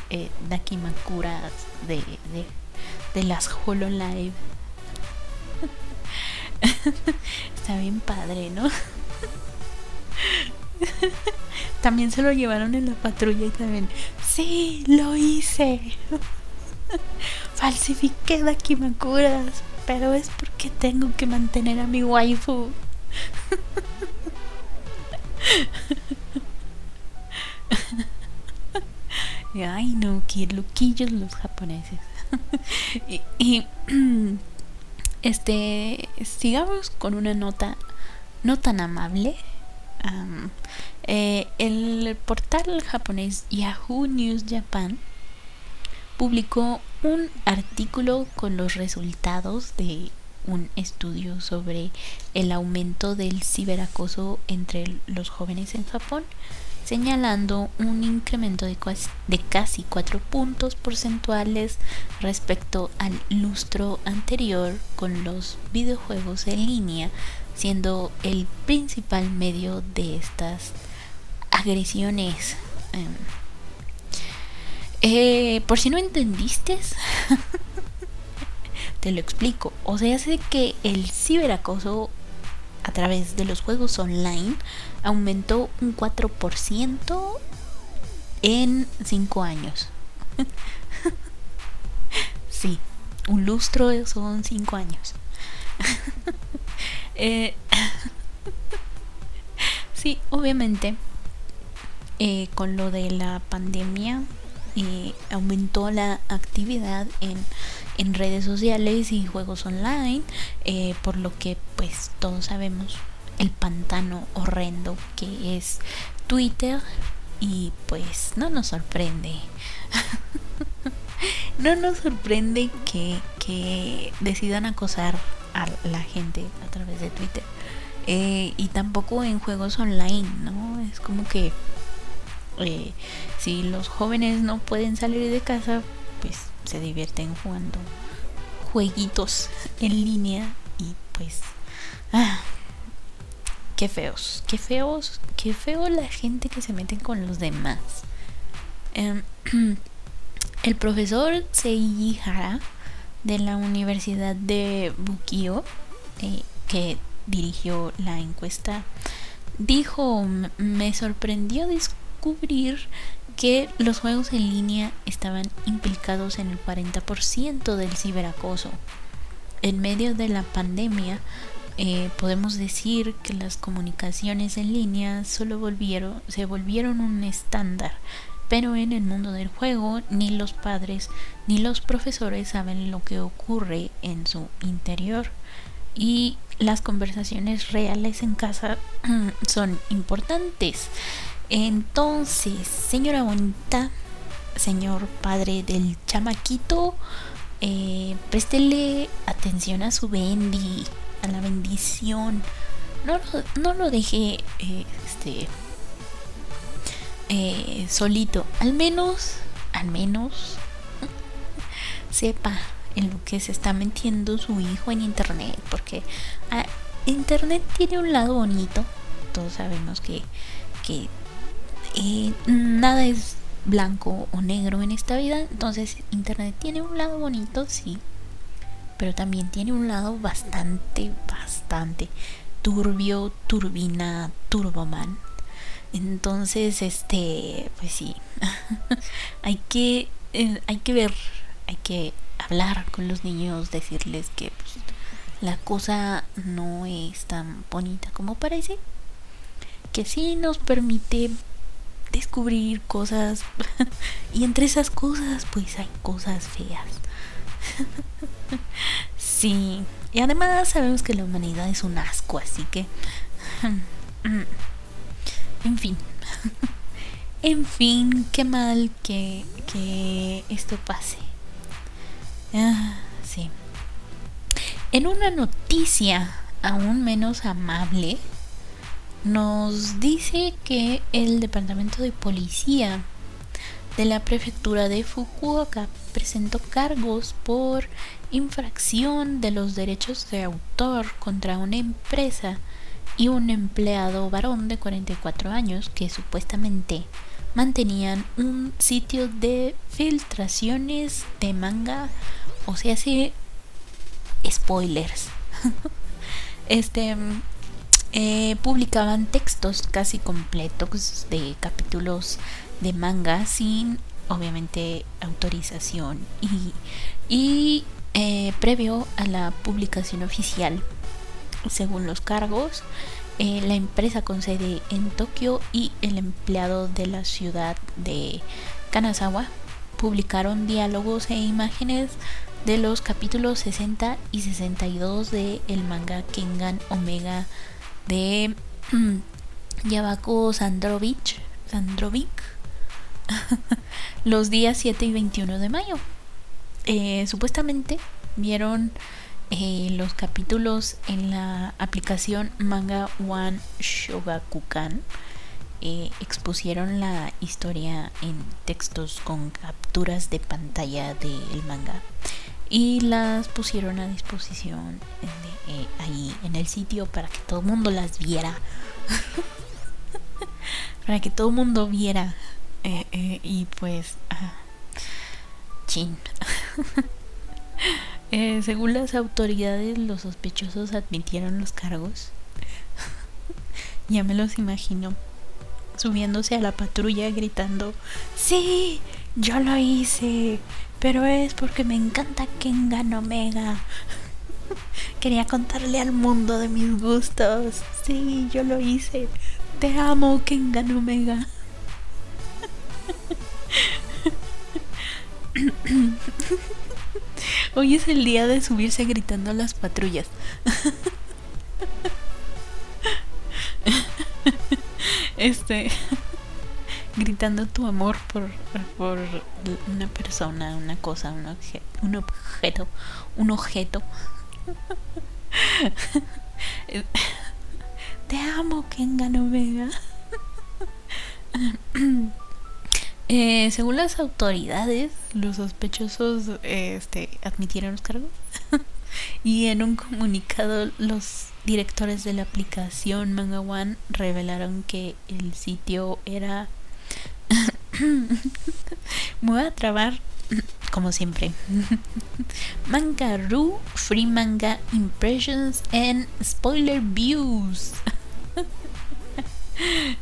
[0.09, 1.51] eh, Dakimakuras
[1.87, 2.45] de, de,
[3.13, 4.31] de las HoloLive.
[7.55, 8.69] Está bien padre, ¿no?
[11.81, 13.89] también se lo llevaron en la patrulla y también,
[14.25, 15.79] sí, lo hice.
[17.55, 22.69] Falsifiqué Dakimakuras, pero es porque tengo que mantener a mi waifu.
[29.55, 31.99] Ay, no, qué loquillos los japoneses.
[33.39, 33.65] y,
[35.21, 37.77] este, sigamos con una nota
[38.43, 39.35] no tan amable.
[41.05, 44.97] Eh, el portal japonés Yahoo News Japan
[46.17, 50.11] publicó un artículo con los resultados de
[50.45, 51.91] un estudio sobre
[52.33, 56.23] el aumento del ciberacoso entre los jóvenes en Japón,
[56.85, 58.77] señalando un incremento de,
[59.49, 61.77] casi 4 puntos porcentuales
[62.19, 67.09] respecto al lustro anterior con los videojuegos en línea,
[67.55, 70.73] siendo el principal medio de estas
[71.51, 72.55] agresiones.
[72.91, 73.07] Em,
[75.01, 76.77] eh, por si no entendiste,
[79.03, 79.73] Te lo explico.
[79.83, 82.09] O sea, hace que el ciberacoso
[82.85, 84.55] a través de los juegos online
[85.03, 87.37] aumentó un 4%
[88.43, 89.89] en cinco años.
[92.49, 92.79] sí,
[93.27, 95.13] un lustro son cinco años.
[97.15, 97.53] Eh,
[99.93, 100.95] sí, obviamente,
[102.17, 104.23] eh, con lo de la pandemia,
[104.75, 107.37] eh, aumentó la actividad en,
[107.97, 110.21] en, redes sociales y juegos online,
[111.01, 112.97] por lo que pues todos sabemos
[113.39, 115.79] el pantano horrendo que es
[116.27, 116.81] Twitter
[117.39, 119.33] y pues no nos sorprende.
[121.59, 125.17] no nos sorprende que, que, decidan acosar
[125.53, 127.43] a la gente a través de Twitter.
[128.07, 130.79] Eh, y tampoco en juegos online, ¿no?
[130.91, 131.51] Es como que
[132.59, 132.91] eh,
[133.39, 135.81] si los jóvenes no pueden salir de casa,
[136.21, 137.79] pues se divierten jugando
[138.71, 139.49] jueguitos
[139.79, 141.41] en línea y pues...
[142.11, 142.39] Ah,
[143.75, 147.79] qué feos, qué feos, qué feo la gente que se mete con los demás.
[148.93, 149.23] Em,
[150.63, 152.59] el profesor Seiji Hara
[153.23, 155.63] de la Universidad de Bukio,
[156.21, 158.83] eh, que dirigió la encuesta,
[159.57, 160.25] dijo,
[160.57, 162.87] me sorprendió descubrir
[163.35, 168.69] que los juegos en línea estaban implicados en el 40% del ciberacoso.
[169.61, 171.19] En medio de la pandemia,
[171.77, 177.93] eh, podemos decir que las comunicaciones en línea solo volvieron, se volvieron un estándar,
[178.47, 181.09] pero en el mundo del juego ni los padres
[181.47, 185.31] ni los profesores saben lo que ocurre en su interior
[185.95, 188.77] y las conversaciones reales en casa
[189.47, 190.89] son importantes.
[191.49, 193.91] Entonces, señora bonita,
[194.55, 196.95] señor padre del chamaquito,
[197.61, 200.85] eh, préstele atención a su Bendy
[201.21, 202.43] a la bendición.
[203.05, 205.47] No, lo dejé eh, este,
[207.29, 208.45] eh, solito.
[208.59, 209.35] Al menos,
[209.73, 210.57] al menos,
[212.11, 212.57] sepa
[212.95, 215.57] en lo que se está metiendo su hijo en internet.
[215.69, 216.03] Porque
[216.51, 216.65] ah,
[217.05, 218.85] internet tiene un lado bonito.
[219.33, 220.21] Todos sabemos que,
[220.85, 221.07] que
[222.47, 225.39] nada es blanco o negro en esta vida.
[225.39, 227.99] Entonces, internet tiene un lado bonito, sí
[229.03, 232.07] pero también tiene un lado bastante, bastante
[232.61, 235.17] turbio, turbina, turboman.
[235.91, 238.15] Entonces, este, pues sí,
[239.41, 241.13] hay que, eh, hay que ver,
[241.67, 244.75] hay que hablar con los niños, decirles que pues,
[245.41, 248.77] la cosa no es tan bonita como parece,
[249.91, 251.29] que sí nos permite
[252.13, 253.43] descubrir cosas
[254.33, 256.87] y entre esas cosas pues hay cosas feas.
[259.17, 262.85] sí, y además sabemos que la humanidad es un asco, así que...
[265.65, 265.97] en fin.
[267.41, 271.17] en fin, qué mal que, que esto pase.
[272.53, 273.49] Ah, sí.
[274.91, 278.19] En una noticia aún menos amable,
[279.23, 283.03] nos dice que el Departamento de Policía
[283.97, 287.85] de la prefectura de Fukuoka presentó cargos por
[288.31, 292.57] infracción de los derechos de autor contra una empresa
[293.15, 297.03] y un empleado varón de 44 años que supuestamente
[297.53, 302.09] mantenían un sitio de filtraciones de manga,
[302.65, 303.31] o sea, sí,
[304.49, 305.27] spoilers.
[306.67, 307.15] este
[308.13, 312.39] eh, publicaban textos casi completos de capítulos
[312.81, 313.99] de manga sin
[314.29, 316.19] obviamente autorización.
[317.29, 320.83] Y, y eh, previo a la publicación oficial
[321.69, 322.83] según los cargos
[323.39, 328.41] eh, la empresa con sede en Tokio y el empleado de la ciudad de
[328.91, 329.47] Kanazawa
[329.97, 332.11] publicaron diálogos e imágenes
[332.65, 337.47] de los capítulos 60 y 62 de el manga Kengan Omega
[338.07, 338.55] de
[339.85, 341.39] Yabako Sandrovich
[341.69, 342.29] Sandrovic
[344.25, 345.95] los días 7 y 21 de mayo.
[346.85, 347.97] Eh, supuestamente
[348.35, 348.91] vieron
[349.49, 355.01] eh, los capítulos en la aplicación Manga One Shogakukan.
[355.81, 358.35] Eh, expusieron la historia en
[358.65, 362.01] textos con capturas de pantalla del manga
[362.73, 364.99] y las pusieron a disposición
[365.99, 368.57] ahí en el sitio para que todo el mundo las viera.
[371.05, 372.33] para que todo el mundo viera
[372.83, 374.15] eh, eh, y pues,
[375.87, 376.17] chin.
[378.35, 382.31] Eh, según las autoridades, los sospechosos admitieron los cargos.
[384.09, 385.13] ya me los imagino.
[385.97, 387.93] subiéndose a la patrulla gritando,
[388.35, 388.99] sí,
[389.35, 390.59] yo lo hice,
[391.03, 393.75] pero es porque me encanta Kengan Omega.
[395.19, 397.81] Quería contarle al mundo de mis gustos.
[398.05, 399.27] Sí, yo lo hice.
[399.81, 401.49] Te amo, Kengan Omega.
[407.75, 410.27] Hoy es el día de subirse gritando a las patrullas.
[415.35, 415.91] Este
[417.15, 418.49] gritando tu amor por,
[418.97, 419.19] por
[419.87, 421.45] una persona, una cosa, un,
[422.15, 422.87] objeto,
[423.37, 424.01] un objeto.
[428.27, 429.89] Te amo, Kengan Omega.
[433.29, 438.29] Eh, según las autoridades, los sospechosos este, admitieron los cargos.
[439.43, 446.19] y en un comunicado, los directores de la aplicación Manga One revelaron que el sitio
[446.25, 446.67] era.
[449.41, 450.19] Me voy a trabar
[450.91, 451.51] como siempre.
[452.87, 457.93] Mangaru, Free Manga Impressions and Spoiler Views.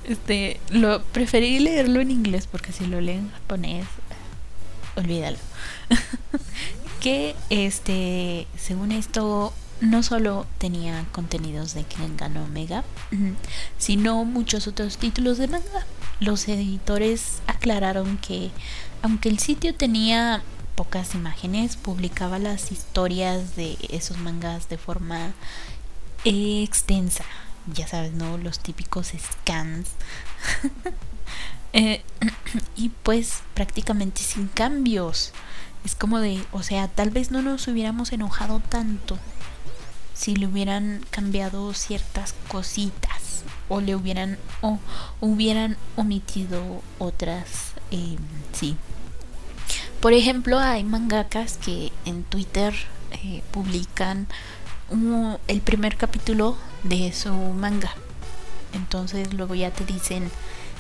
[0.06, 3.86] Este, lo preferí leerlo en inglés porque si lo leen en japonés,
[4.96, 5.38] olvídalo.
[7.02, 12.86] que este, según esto, no solo tenía contenidos de Kengan Omega,
[13.78, 15.86] sino muchos otros títulos de manga.
[16.22, 18.52] Los editores aclararon que
[19.02, 20.42] aunque el sitio tenía
[20.76, 25.34] pocas imágenes, publicaba las historias de esos mangas de forma
[26.24, 27.26] extensa
[27.68, 28.38] ya sabes, ¿no?
[28.38, 29.90] Los típicos scans.
[31.74, 32.04] Eh,
[32.76, 35.32] y pues prácticamente sin cambios.
[35.86, 39.18] Es como de, o sea, tal vez no nos hubiéramos enojado tanto
[40.14, 44.78] si le hubieran cambiado ciertas cositas o le hubieran o
[45.22, 48.18] hubieran omitido otras eh,
[48.52, 48.76] sí
[50.02, 52.74] por ejemplo hay mangakas que en Twitter
[53.12, 54.28] eh, publican
[55.48, 57.94] el primer capítulo de su manga.
[58.74, 60.30] Entonces luego ya te dicen,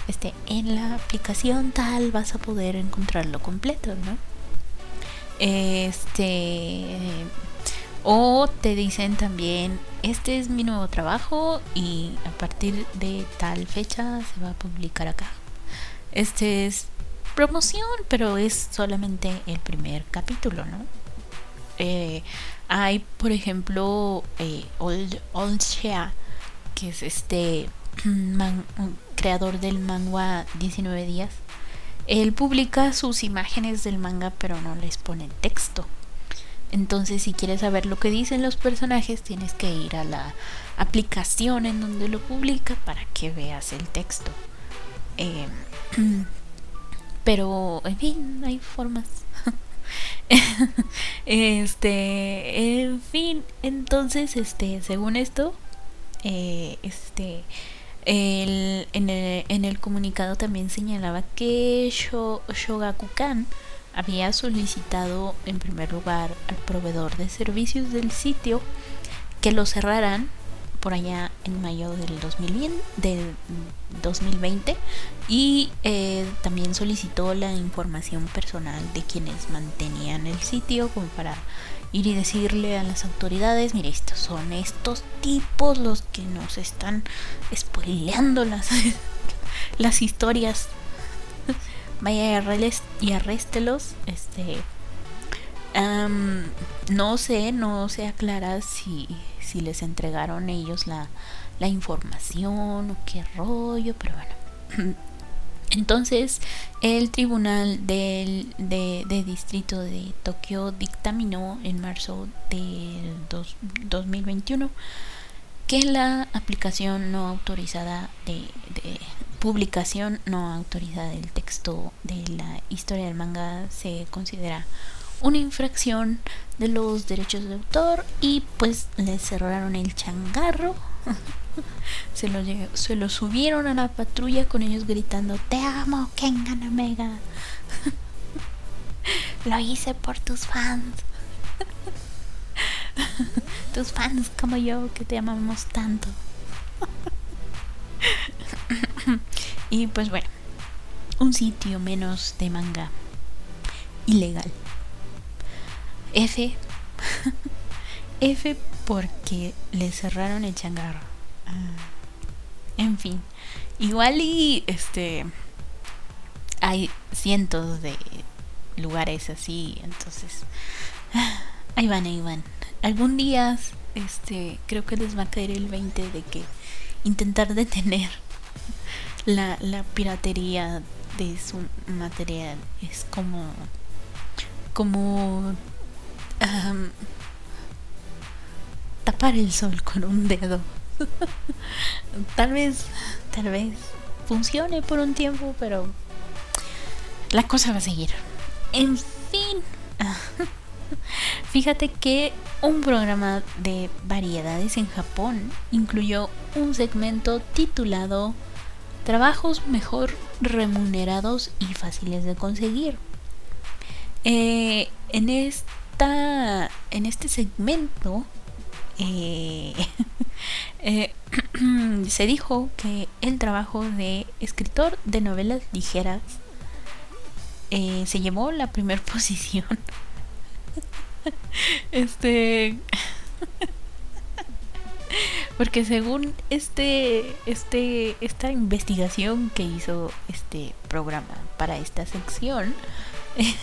[0.07, 4.17] este, en la aplicación tal vas a poder encontrarlo completo, ¿no?
[5.39, 6.97] Este
[8.03, 14.21] o te dicen también, este es mi nuevo trabajo y a partir de tal fecha
[14.21, 15.27] se va a publicar acá.
[16.11, 16.87] Este es
[17.35, 20.85] promoción, pero es solamente el primer capítulo, ¿no?
[21.77, 22.23] Eh,
[22.67, 26.13] hay, por ejemplo, eh, Old, Old Shea,
[26.75, 27.69] que es este
[29.15, 31.29] creador del manga 19 días.
[32.07, 35.85] Él publica sus imágenes del manga, pero no les pone texto.
[36.71, 40.33] Entonces, si quieres saber lo que dicen los personajes, tienes que ir a la
[40.77, 44.31] aplicación en donde lo publica para que veas el texto.
[45.17, 45.47] Eh,
[47.23, 49.05] pero, en fin, hay formas
[51.25, 55.53] este, en fin, entonces, este, según esto,
[56.23, 57.43] eh, este,
[58.05, 63.47] el, en, el, en el comunicado también señalaba que Shogakukan
[63.93, 68.61] había solicitado en primer lugar al proveedor de servicios del sitio
[69.41, 70.29] que lo cerraran
[70.79, 72.19] por allá en mayo del,
[74.01, 74.75] 2020
[75.29, 81.35] y eh, también solicitó la información personal de quienes mantenían el sitio como para
[81.91, 87.03] ir y decirle a las autoridades, mire, estos son estos tipos los que nos están
[87.55, 88.69] spoileando las,
[89.77, 90.67] las historias.
[92.01, 92.43] Vaya
[92.99, 93.93] y arréstelos.
[94.05, 94.57] Este
[96.89, 99.07] no sé, no se aclara si
[99.51, 101.07] si les entregaron ellos la,
[101.59, 104.95] la información o qué rollo, pero bueno.
[105.71, 106.41] Entonces,
[106.81, 113.15] el tribunal del, de, distrito de Tokio dictaminó en marzo del
[113.83, 114.69] 2021
[115.67, 118.41] que la aplicación no autorizada de,
[118.81, 118.99] de,
[119.41, 124.67] publicación no autorizada del texto de la historia del manga se considera
[125.19, 126.19] una infracción
[126.59, 130.75] de los derechos de autor y pues le cerraron el changarro.
[132.13, 132.41] se, lo,
[132.75, 137.09] se lo subieron a la patrulla con ellos gritando, te amo, Kengan Omega.
[139.45, 140.97] lo hice por tus fans.
[143.73, 146.09] tus fans como yo que te amamos tanto.
[149.69, 150.27] y pues bueno,
[151.19, 152.89] un sitio menos de manga
[154.05, 154.51] ilegal.
[156.13, 156.55] F.
[158.21, 160.99] F porque le cerraron el changarro.
[161.47, 161.71] Ah.
[162.77, 163.21] En fin.
[163.79, 165.25] Igual y este
[166.61, 167.95] hay cientos de
[168.77, 170.43] lugares así, entonces
[171.75, 172.43] ahí van, ahí van.
[172.83, 173.57] Algún día
[173.95, 176.43] este creo que les va a caer el 20 de que
[177.03, 178.09] intentar detener
[179.25, 180.81] la, la piratería
[181.17, 183.45] de su material es como
[184.73, 185.53] como
[189.03, 190.59] tapar el sol con un dedo.
[192.35, 192.85] tal vez,
[193.33, 193.77] tal vez
[194.27, 195.87] funcione por un tiempo, pero
[197.31, 198.09] la cosa va a seguir.
[198.73, 199.57] En fin,
[201.51, 202.31] fíjate que
[202.61, 208.33] un programa de variedades en Japón incluyó un segmento titulado
[209.03, 212.97] Trabajos mejor remunerados y fáciles de conseguir.
[214.23, 218.23] Eh, en esta en este segmento
[218.99, 219.73] eh,
[220.79, 221.13] eh,
[222.07, 226.21] se dijo que el trabajo de escritor de novelas ligeras
[227.71, 229.65] se llevó la primera posición.
[231.91, 232.77] este
[235.57, 242.73] porque según este este esta investigación que hizo este programa para esta sección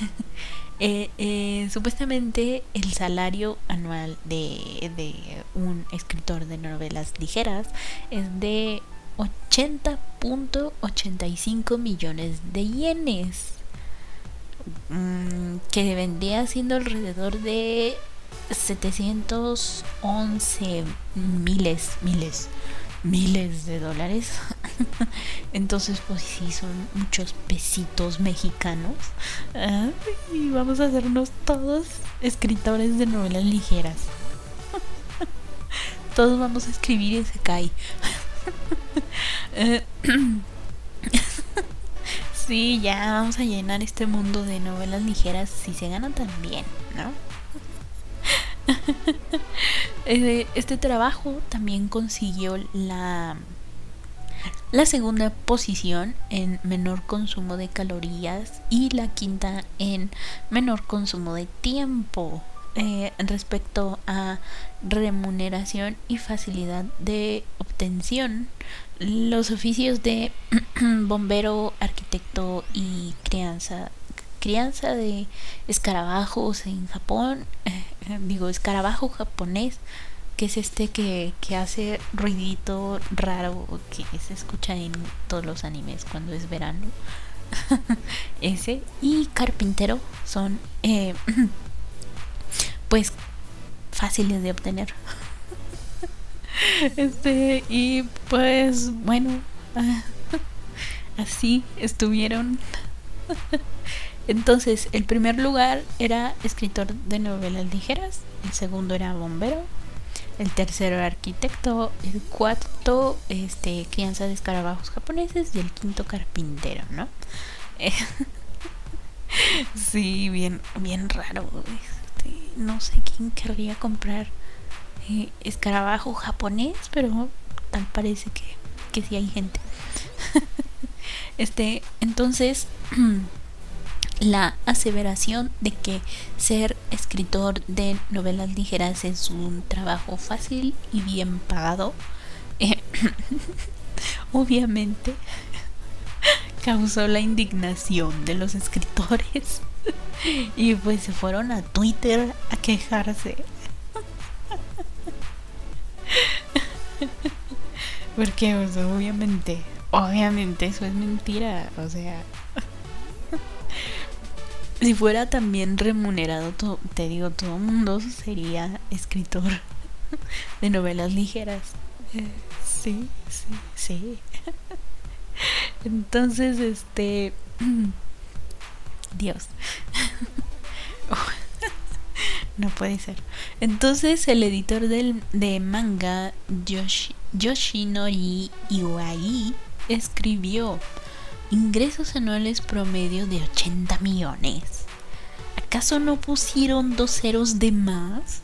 [0.81, 5.13] Eh, eh, supuestamente el salario anual de, de,
[5.57, 7.67] un escritor de novelas ligeras
[8.13, 8.81] es de
[9.17, 13.55] 80.85 millones de yenes,
[14.89, 17.95] mm, que vendría siendo alrededor de
[18.51, 20.85] 711
[21.15, 22.49] miles, miles
[23.03, 24.31] miles de dólares.
[25.53, 28.95] Entonces, pues sí, son muchos pesitos mexicanos.
[30.33, 31.87] y vamos a hacernos todos
[32.21, 33.97] escritores de novelas ligeras.
[36.17, 37.71] todos vamos a escribir y se cae.
[42.49, 46.65] Sí, ya vamos a llenar este mundo de novelas ligeras si se gana también,
[46.97, 47.13] ¿no?
[50.11, 53.37] Eh, este trabajo también consiguió la,
[54.73, 60.11] la segunda posición en menor consumo de calorías y la quinta en
[60.49, 62.43] menor consumo de tiempo.
[62.75, 64.39] Eh, respecto a
[64.83, 68.47] remuneración y facilidad de obtención,
[69.01, 70.31] los oficios de
[70.81, 73.91] bombero, arquitecto y crianza
[74.39, 75.27] crianza de
[75.67, 77.85] escarabajos en Japón, eh,
[78.21, 79.79] digo escarabajo japonés,
[80.37, 84.93] que es este que, que hace ruidito raro que se escucha en
[85.27, 86.87] todos los animes cuando es verano.
[88.41, 91.15] Ese y carpintero son eh,
[92.89, 93.13] pues
[93.93, 94.95] fáciles de obtener.
[96.97, 99.41] este y pues bueno
[101.17, 102.59] así estuvieron
[104.29, 109.63] entonces, el primer lugar era escritor de novelas ligeras, el segundo era bombero,
[110.39, 116.85] el tercero era arquitecto, el cuarto, este, crianza de escarabajos japoneses y el quinto carpintero,
[116.91, 117.09] ¿no?
[119.75, 121.49] sí, bien, bien raro.
[122.19, 124.27] Este, no sé quién querría comprar
[125.09, 127.29] eh, escarabajo japonés, pero
[127.71, 128.43] tal parece que,
[128.93, 129.61] que sí hay gente.
[131.39, 132.67] este, entonces
[134.21, 136.01] la aseveración de que
[136.37, 141.95] ser escritor de novelas ligeras es un trabajo fácil y bien pagado,
[142.59, 142.81] eh,
[144.33, 145.15] obviamente
[146.65, 149.63] causó la indignación de los escritores
[150.57, 153.37] y pues se fueron a Twitter a quejarse.
[158.17, 162.23] Porque obviamente, obviamente eso es mentira, o sea,
[164.81, 166.53] si fuera también remunerado,
[166.95, 169.61] te digo, todo el mundo sería escritor
[170.61, 171.63] de novelas ligeras.
[172.67, 174.19] Sí, sí, sí.
[175.85, 177.33] Entonces, este...
[179.17, 179.47] Dios.
[182.57, 183.17] no puede ser.
[183.61, 186.33] Entonces el editor del, de manga
[186.67, 189.55] Yoshi, Yoshinori Iwai
[189.89, 190.79] escribió
[191.51, 194.63] ingresos anuales promedio de 80 millones.
[195.57, 198.39] ¿Acaso no pusieron dos ceros de más?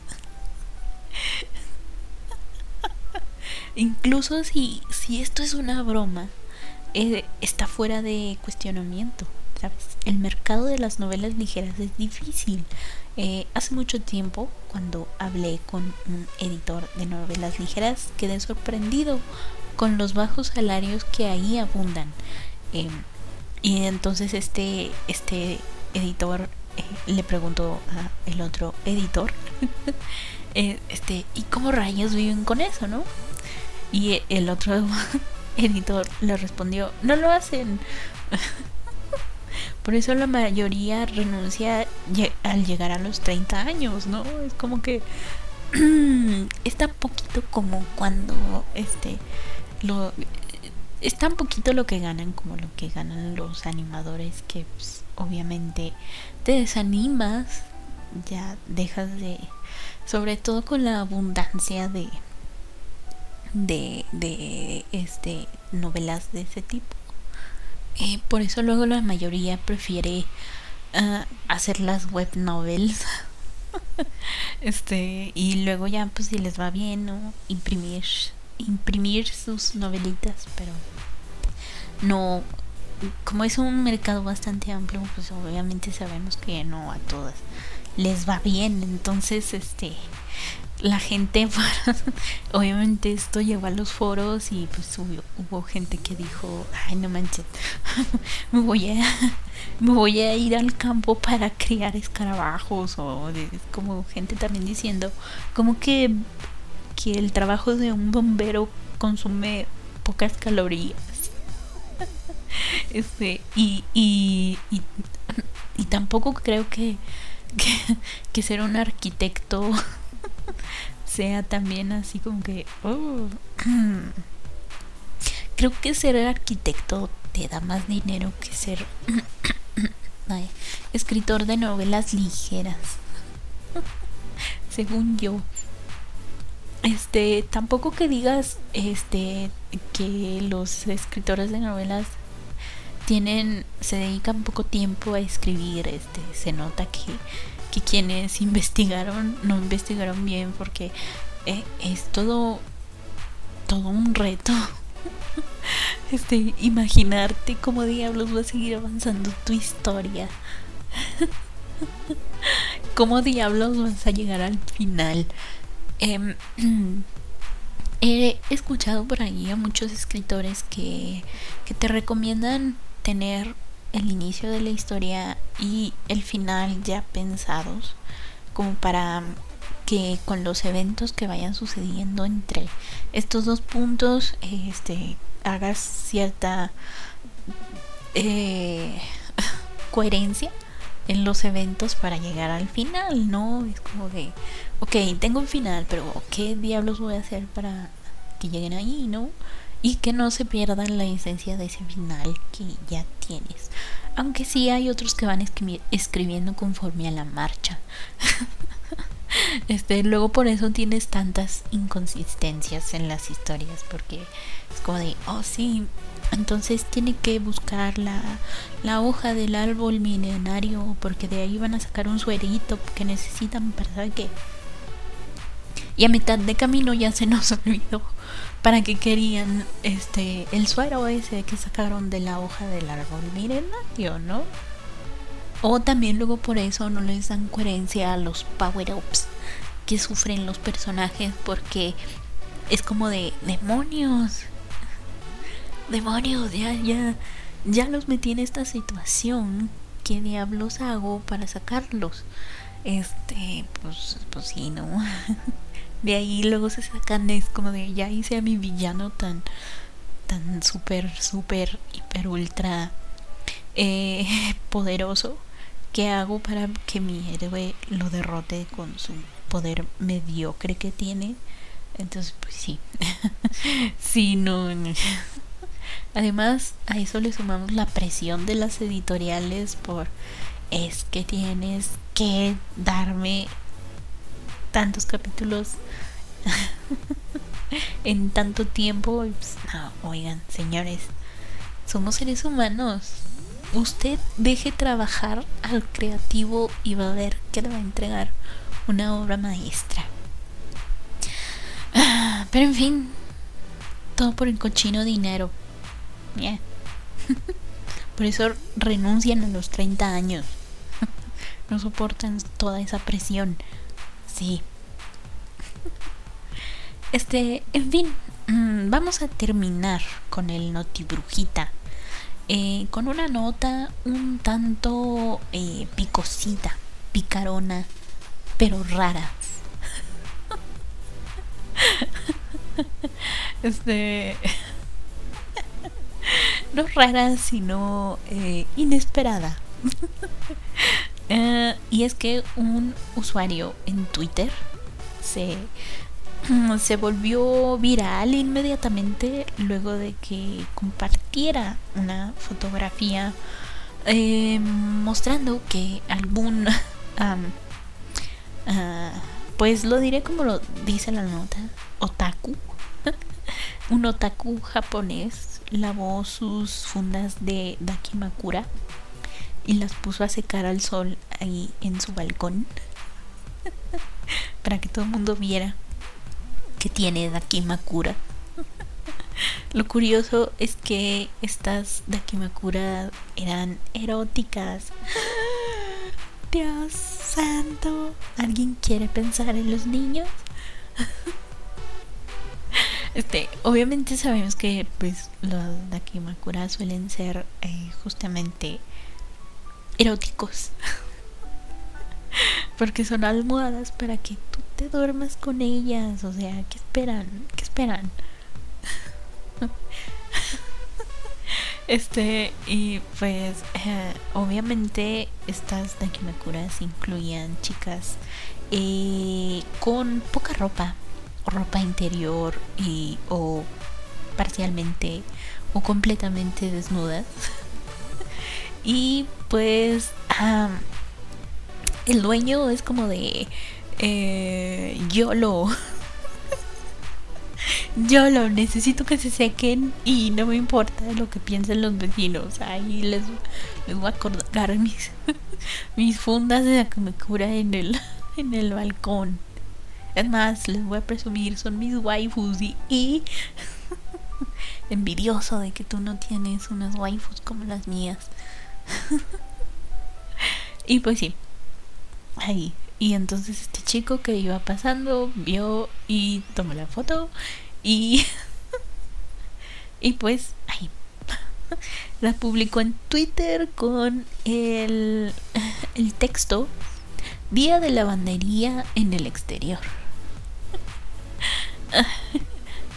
[3.75, 6.27] Incluso si, si esto es una broma,
[6.93, 9.27] eh, está fuera de cuestionamiento.
[10.05, 12.63] El mercado de las novelas ligeras es difícil.
[13.17, 19.19] Eh, hace mucho tiempo, cuando hablé con un editor de novelas ligeras, quedé sorprendido
[19.75, 22.11] con los bajos salarios que ahí abundan.
[22.73, 22.91] Em,
[23.61, 25.59] y entonces este, este
[25.93, 29.31] editor eh, le preguntó a el otro editor,
[30.55, 33.03] eh, este, ¿y cómo rayos viven con eso, no?
[33.91, 34.75] Y el otro
[35.57, 37.79] editor le respondió, no lo hacen.
[39.85, 41.87] Por eso la mayoría renuncia
[42.41, 44.23] al llegar a los 30 años, ¿no?
[44.41, 45.03] Es como que
[46.63, 49.17] es tan poquito como cuando este
[49.83, 50.11] lo
[51.01, 55.93] es tan poquito lo que ganan como lo que ganan los animadores que pues, obviamente
[56.43, 57.61] te desanimas,
[58.27, 59.37] ya dejas de
[60.07, 62.09] sobre todo con la abundancia de
[63.53, 67.04] de, de este novelas de ese tipo.
[67.99, 70.25] Eh, por eso luego la mayoría prefiere
[70.93, 73.05] ah, hacer las web novels.
[74.61, 77.33] este, y luego ya pues si les va bien, ¿no?
[77.47, 78.03] Imprimir
[78.57, 80.71] imprimir sus novelitas, pero
[82.01, 82.41] no
[83.23, 87.35] como es un mercado bastante amplio, pues obviamente sabemos que no a todas
[87.97, 89.93] les va bien, entonces este
[90.81, 91.47] la gente,
[92.51, 97.45] obviamente esto llegó a los foros y pues hubo, gente que dijo, ay no manches,
[98.51, 99.05] me voy a,
[99.79, 103.31] me voy a ir al campo para criar escarabajos o
[103.71, 105.11] como gente también diciendo,
[105.53, 106.11] como que,
[107.01, 109.67] que el trabajo de un bombero consume
[110.03, 110.97] pocas calorías.
[112.93, 114.57] Este, y, y,
[115.77, 116.95] y, tampoco creo que,
[118.31, 119.71] que ser un arquitecto
[121.15, 122.65] sea también así como que...
[122.83, 123.27] Oh,
[125.55, 128.85] creo que ser arquitecto te da más dinero que ser
[130.93, 132.77] escritor de novelas ligeras.
[134.69, 135.39] Según yo.
[136.83, 139.49] Este, tampoco que digas este
[139.91, 142.05] que los escritores de novelas
[143.05, 147.01] tienen se dedican poco tiempo a escribir, este, se nota que
[147.75, 150.91] que quienes investigaron no investigaron bien porque
[151.45, 152.61] eh, es todo
[153.67, 154.53] todo un reto.
[156.11, 160.29] Este imaginarte cómo diablos va a seguir avanzando tu historia.
[162.95, 165.25] Cómo diablos vas a llegar al final.
[165.99, 166.35] Em,
[168.01, 171.23] he escuchado por ahí a muchos escritores que,
[171.65, 173.55] que te recomiendan tener
[173.95, 177.95] el inicio de la historia y el final ya pensados
[178.53, 179.23] como para
[179.85, 182.67] que con los eventos que vayan sucediendo entre
[183.13, 186.71] estos dos puntos este hagas cierta
[188.15, 188.99] eh,
[189.91, 190.51] coherencia
[191.07, 193.63] en los eventos para llegar al final, ¿no?
[193.65, 194.31] Es como de,
[194.79, 197.89] ok, tengo un final, pero ¿qué diablos voy a hacer para
[198.39, 199.29] que lleguen ahí, ¿no?
[199.85, 203.69] Y que no se pierdan la esencia de ese final que ya tienes.
[204.15, 205.45] Aunque sí hay otros que van
[205.91, 207.77] escribiendo conforme a la marcha.
[209.67, 214.15] este, luego por eso tienes tantas inconsistencias en las historias, porque
[214.73, 215.85] es como de, oh sí,
[216.31, 218.23] entonces tiene que buscar la,
[218.81, 223.71] la hoja del árbol milenario, porque de ahí van a sacar un suerito que necesitan
[223.71, 224.29] para saber qué.
[225.97, 228.01] Y a mitad de camino ya se nos olvidó
[228.61, 234.17] para que querían este el suero ese que sacaron de la hoja del árbol milenario,
[234.17, 234.43] ¿no?
[235.61, 239.27] O también luego por eso no les dan coherencia a los power-ups
[239.85, 241.93] que sufren los personajes porque
[242.69, 244.41] es como de demonios.
[245.89, 247.15] Demonios, ya ya
[247.65, 249.69] ya los metí en esta situación.
[250.03, 252.23] ¿Qué diablos hago para sacarlos?
[252.83, 254.87] Este, pues pues sí, no.
[256.05, 259.41] de ahí luego se sacan es como de ya hice a mi villano tan
[260.27, 262.91] tan súper súper hiper ultra
[263.73, 264.27] eh,
[264.69, 265.37] poderoso
[265.93, 269.13] ¿qué hago para que mi héroe lo derrote con su
[269.49, 271.35] poder mediocre que tiene
[271.97, 272.79] entonces pues sí.
[273.99, 274.67] Sí no,
[276.13, 280.07] además a eso le sumamos la presión de las editoriales por
[280.69, 283.47] es que tienes que darme
[284.75, 285.69] tantos capítulos
[288.03, 289.19] en tanto tiempo.
[289.19, 289.55] Pues,
[290.03, 290.99] oigan, señores,
[291.85, 293.13] somos seres humanos.
[293.73, 298.31] Usted deje trabajar al creativo y va a ver que le va a entregar
[298.85, 300.03] una obra maestra.
[302.51, 303.09] Pero en fin,
[304.17, 305.51] todo por el cochino dinero.
[308.17, 310.45] Por eso renuncian a los 30 años.
[311.69, 313.57] No soportan toda esa presión.
[314.35, 314.61] Sí.
[317.13, 318.13] Este, en fin,
[318.47, 321.71] mm, vamos a terminar con el notibrujita.
[322.49, 326.75] Eh, con una nota un tanto eh, picosita,
[327.13, 327.85] picarona,
[328.57, 329.31] pero rara.
[333.63, 334.35] este.
[336.73, 339.57] no rara, sino eh, inesperada.
[341.29, 344.51] Eh, y es que un usuario en Twitter
[345.21, 345.57] se,
[346.79, 353.33] se volvió viral inmediatamente luego de que compartiera una fotografía
[354.05, 356.67] eh, mostrando que algún...
[358.67, 359.11] Ah,
[359.57, 361.57] pues lo diré como lo dice la nota,
[361.99, 362.55] otaku.
[363.89, 368.65] un otaku japonés lavó sus fundas de dakimakura
[369.65, 372.65] y las puso a secar al sol ahí en su balcón
[374.63, 375.75] para que todo el mundo viera
[376.79, 378.15] que tiene Dakimakura.
[379.73, 384.85] Lo curioso es que estas Dakimakura eran eróticas.
[386.51, 390.27] Dios santo, ¿alguien quiere pensar en los niños?
[393.15, 398.81] Este, obviamente sabemos que pues los Dakimakura suelen ser eh, justamente
[399.97, 400.69] eróticos.
[402.77, 406.23] Porque son almohadas para que tú te duermas con ellas.
[406.23, 407.27] O sea, ¿qué esperan?
[407.55, 408.11] ¿Qué esperan?
[411.87, 418.15] Este, y pues eh, obviamente estas Dakimakuras incluían chicas
[418.71, 420.95] eh, con poca ropa,
[421.45, 423.63] ropa interior y, o
[424.35, 425.21] parcialmente
[425.73, 427.25] o completamente desnudas.
[428.83, 430.11] y pues
[432.07, 433.47] el dueño es como de
[433.99, 435.69] eh, YOLO.
[437.95, 442.59] YOLO, necesito que se sequen y no me importa lo que piensen los vecinos.
[442.59, 443.23] Ahí les,
[443.87, 445.11] les voy a colgar mis,
[445.95, 447.97] mis fundas de la que me cura en el,
[448.35, 449.39] en el balcón.
[450.15, 453.23] Es más, les voy a presumir, son mis waifus y, y
[454.89, 458.17] envidioso de que tú no tienes unas waifus como las mías.
[460.87, 461.33] Y pues sí,
[462.37, 462.73] ahí.
[462.97, 467.29] Y entonces este chico que iba pasando vio y tomó la foto
[467.83, 468.25] y
[470.01, 470.89] y pues ahí
[472.21, 475.33] la publicó en Twitter con el,
[475.95, 476.67] el texto
[477.51, 479.79] Día de lavandería en el exterior.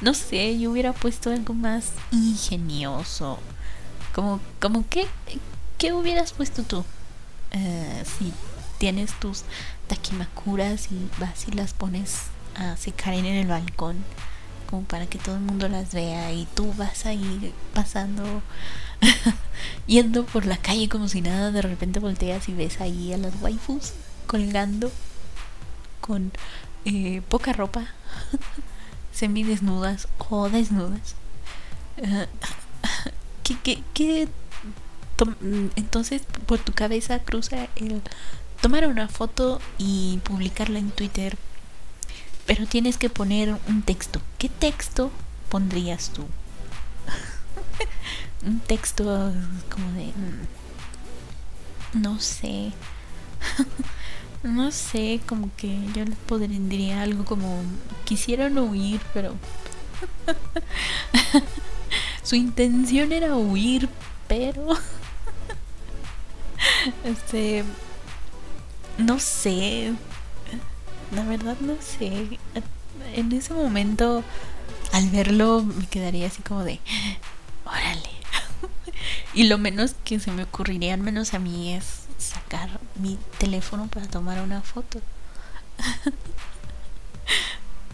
[0.00, 3.38] No sé, yo hubiera puesto algo más ingenioso.
[4.14, 5.06] Como, como que
[5.78, 6.84] ¿Qué hubieras puesto tú?
[7.52, 8.32] Eh, si
[8.78, 9.44] tienes tus
[9.86, 13.96] taquimacuras y vas y las pones a secar en el balcón,
[14.68, 18.42] como para que todo el mundo las vea y tú vas ahí pasando,
[19.86, 23.34] yendo por la calle como si nada, de repente volteas y ves ahí a las
[23.40, 23.92] waifus
[24.26, 24.92] colgando
[26.00, 26.32] con
[26.84, 27.86] eh, poca ropa,
[29.12, 31.14] semidesnudas o desnudas.
[31.96, 32.26] Eh,
[33.42, 34.28] ¿qué, qué, qué
[35.76, 38.02] entonces por tu cabeza cruza el
[38.60, 41.36] tomar una foto y publicarla en Twitter.
[42.46, 44.20] Pero tienes que poner un texto.
[44.38, 45.10] ¿Qué texto
[45.48, 46.24] pondrías tú?
[48.46, 49.32] un texto
[49.70, 50.06] como de...
[50.06, 50.46] Mm,
[52.02, 52.72] no sé.
[54.42, 57.62] no sé, como que yo les podría algo como...
[58.04, 59.34] Quisieron huir, pero...
[62.22, 63.88] Su intención era huir,
[64.26, 64.68] pero...
[67.04, 67.64] Este.
[68.98, 69.92] No sé.
[71.14, 72.38] La verdad no sé.
[73.14, 74.22] En ese momento,
[74.92, 76.80] al verlo, me quedaría así como de.
[77.64, 78.10] Órale.
[79.34, 81.84] y lo menos que se me ocurriría, al menos a mí, es
[82.18, 85.00] sacar mi teléfono para tomar una foto.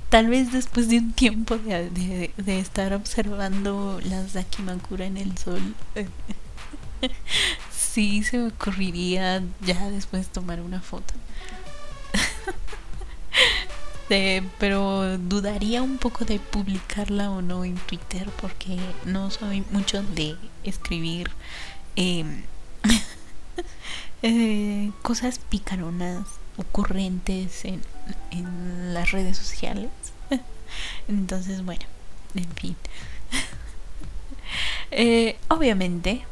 [0.09, 5.75] Tal vez después de un tiempo de, de estar observando las Dakimakura en el sol,
[7.95, 11.15] sí se me ocurriría ya después tomar una foto.
[14.59, 20.37] pero dudaría un poco de publicarla o no en Twitter porque no soy mucho de
[20.65, 21.31] escribir
[21.95, 22.43] em,
[24.23, 26.27] eh, cosas picaronas,
[26.57, 27.81] ocurrentes en,
[28.33, 29.91] en las redes sociales.
[31.09, 31.85] Entonces, bueno,
[32.35, 32.77] en fin.
[34.91, 36.25] Eh, obviamente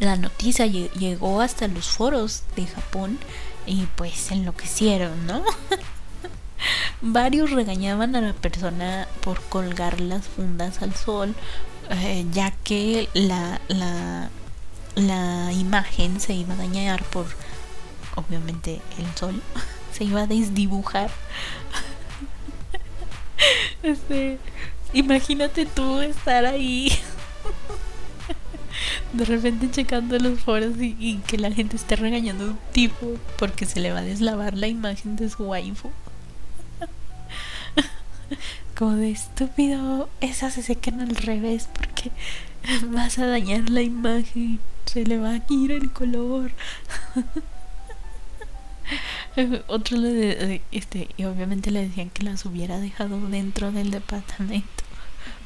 [0.00, 3.18] la noticia llegó hasta los foros de Japón
[3.66, 5.42] y pues enloquecieron, ¿no?
[7.00, 11.34] varios regañaban a la persona por colgar las fundas al sol,
[11.90, 14.30] eh, ya que la, la,
[14.96, 17.26] la imagen se iba a dañar por,
[18.16, 19.42] obviamente, el sol,
[19.92, 21.10] se iba a desdibujar.
[23.80, 24.40] Este,
[24.92, 26.90] imagínate tú estar ahí
[29.12, 33.66] de repente checando los foros y, que la gente esté regañando a un tipo porque
[33.66, 35.90] se le va a deslavar la imagen de su waifu.
[38.76, 42.10] Como de estúpido, esas se secan al revés porque
[42.86, 46.52] vas a dañar la imagen, se le va a ir el color.
[49.68, 54.66] Otro le este, y obviamente le decían que las hubiera dejado dentro del departamento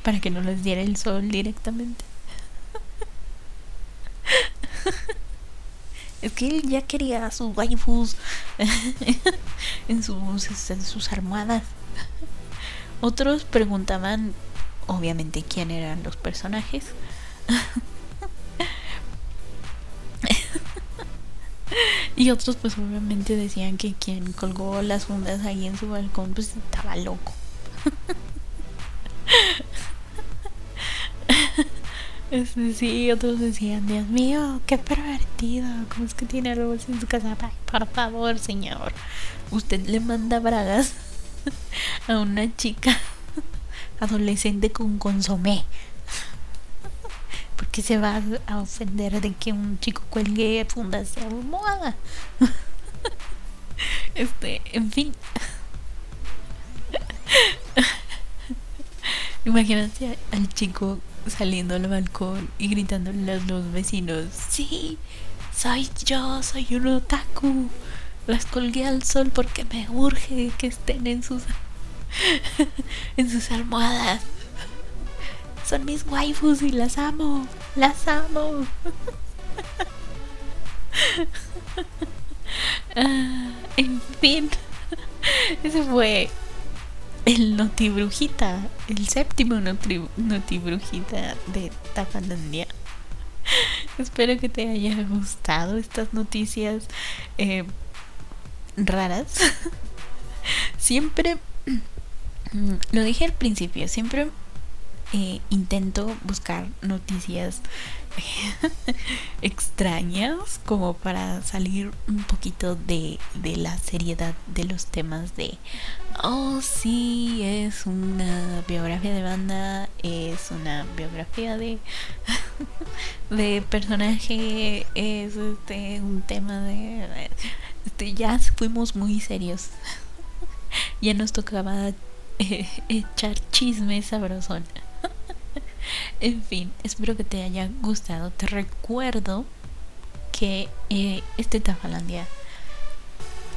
[0.03, 2.12] para que no les diera el sol directamente.
[6.23, 8.15] Es que él ya quería sus waifus
[9.89, 11.65] en sus, en sus almohadas.
[13.01, 14.33] Otros preguntaban,
[14.87, 16.85] obviamente, quién eran los personajes.
[22.17, 26.55] y otros, pues, obviamente decían que quien colgó las fundas ahí en su balcón, pues
[26.57, 27.33] estaba loco.
[32.33, 37.07] Este, sí, otros decían, Dios mío, qué pervertido, ¿cómo es que tiene robots en su
[37.07, 37.37] casa?
[37.71, 38.95] por favor, señor,
[39.51, 40.95] usted le manda bragas
[42.09, 42.99] a una chica
[44.01, 45.67] adolescente con consomé.
[47.57, 51.97] Porque se va a ofender de que un chico cuelgue fundas de almohada.
[54.15, 55.13] Este, en fin.
[59.45, 64.99] Imagínate al chico saliendo al balcón y gritándole a los vecinos, sí,
[65.55, 67.69] soy yo, soy un otaku.
[68.27, 71.43] Las colgué al sol porque me urge que estén en sus
[73.17, 74.23] en sus almohadas.
[75.67, 77.47] Son mis waifus y las amo,
[77.77, 78.67] las amo.
[82.95, 84.51] Ah, en fin,
[85.63, 86.29] ese fue
[87.25, 89.57] el Notibrujita, el séptimo
[90.17, 92.67] Notibrujita de Tapalandia.
[93.99, 96.89] Espero que te haya gustado estas noticias
[97.39, 97.65] eh,
[98.77, 99.35] raras.
[100.79, 101.39] siempre,
[102.91, 104.29] lo dije al principio, siempre
[105.13, 107.61] eh, intento buscar noticias
[109.43, 115.59] extrañas como para salir un poquito de, de, la seriedad de los temas de
[116.23, 121.79] oh sí es una biografía de banda es una biografía de
[123.31, 127.31] de personaje es este un tema de
[127.87, 129.69] este, ya fuimos muy serios
[131.01, 131.93] ya nos tocaba
[132.39, 134.65] eh, echar chisme sabrosón
[136.21, 138.31] en fin, espero que te haya gustado.
[138.31, 139.45] Te recuerdo
[140.33, 142.27] que eh, este Tafalandia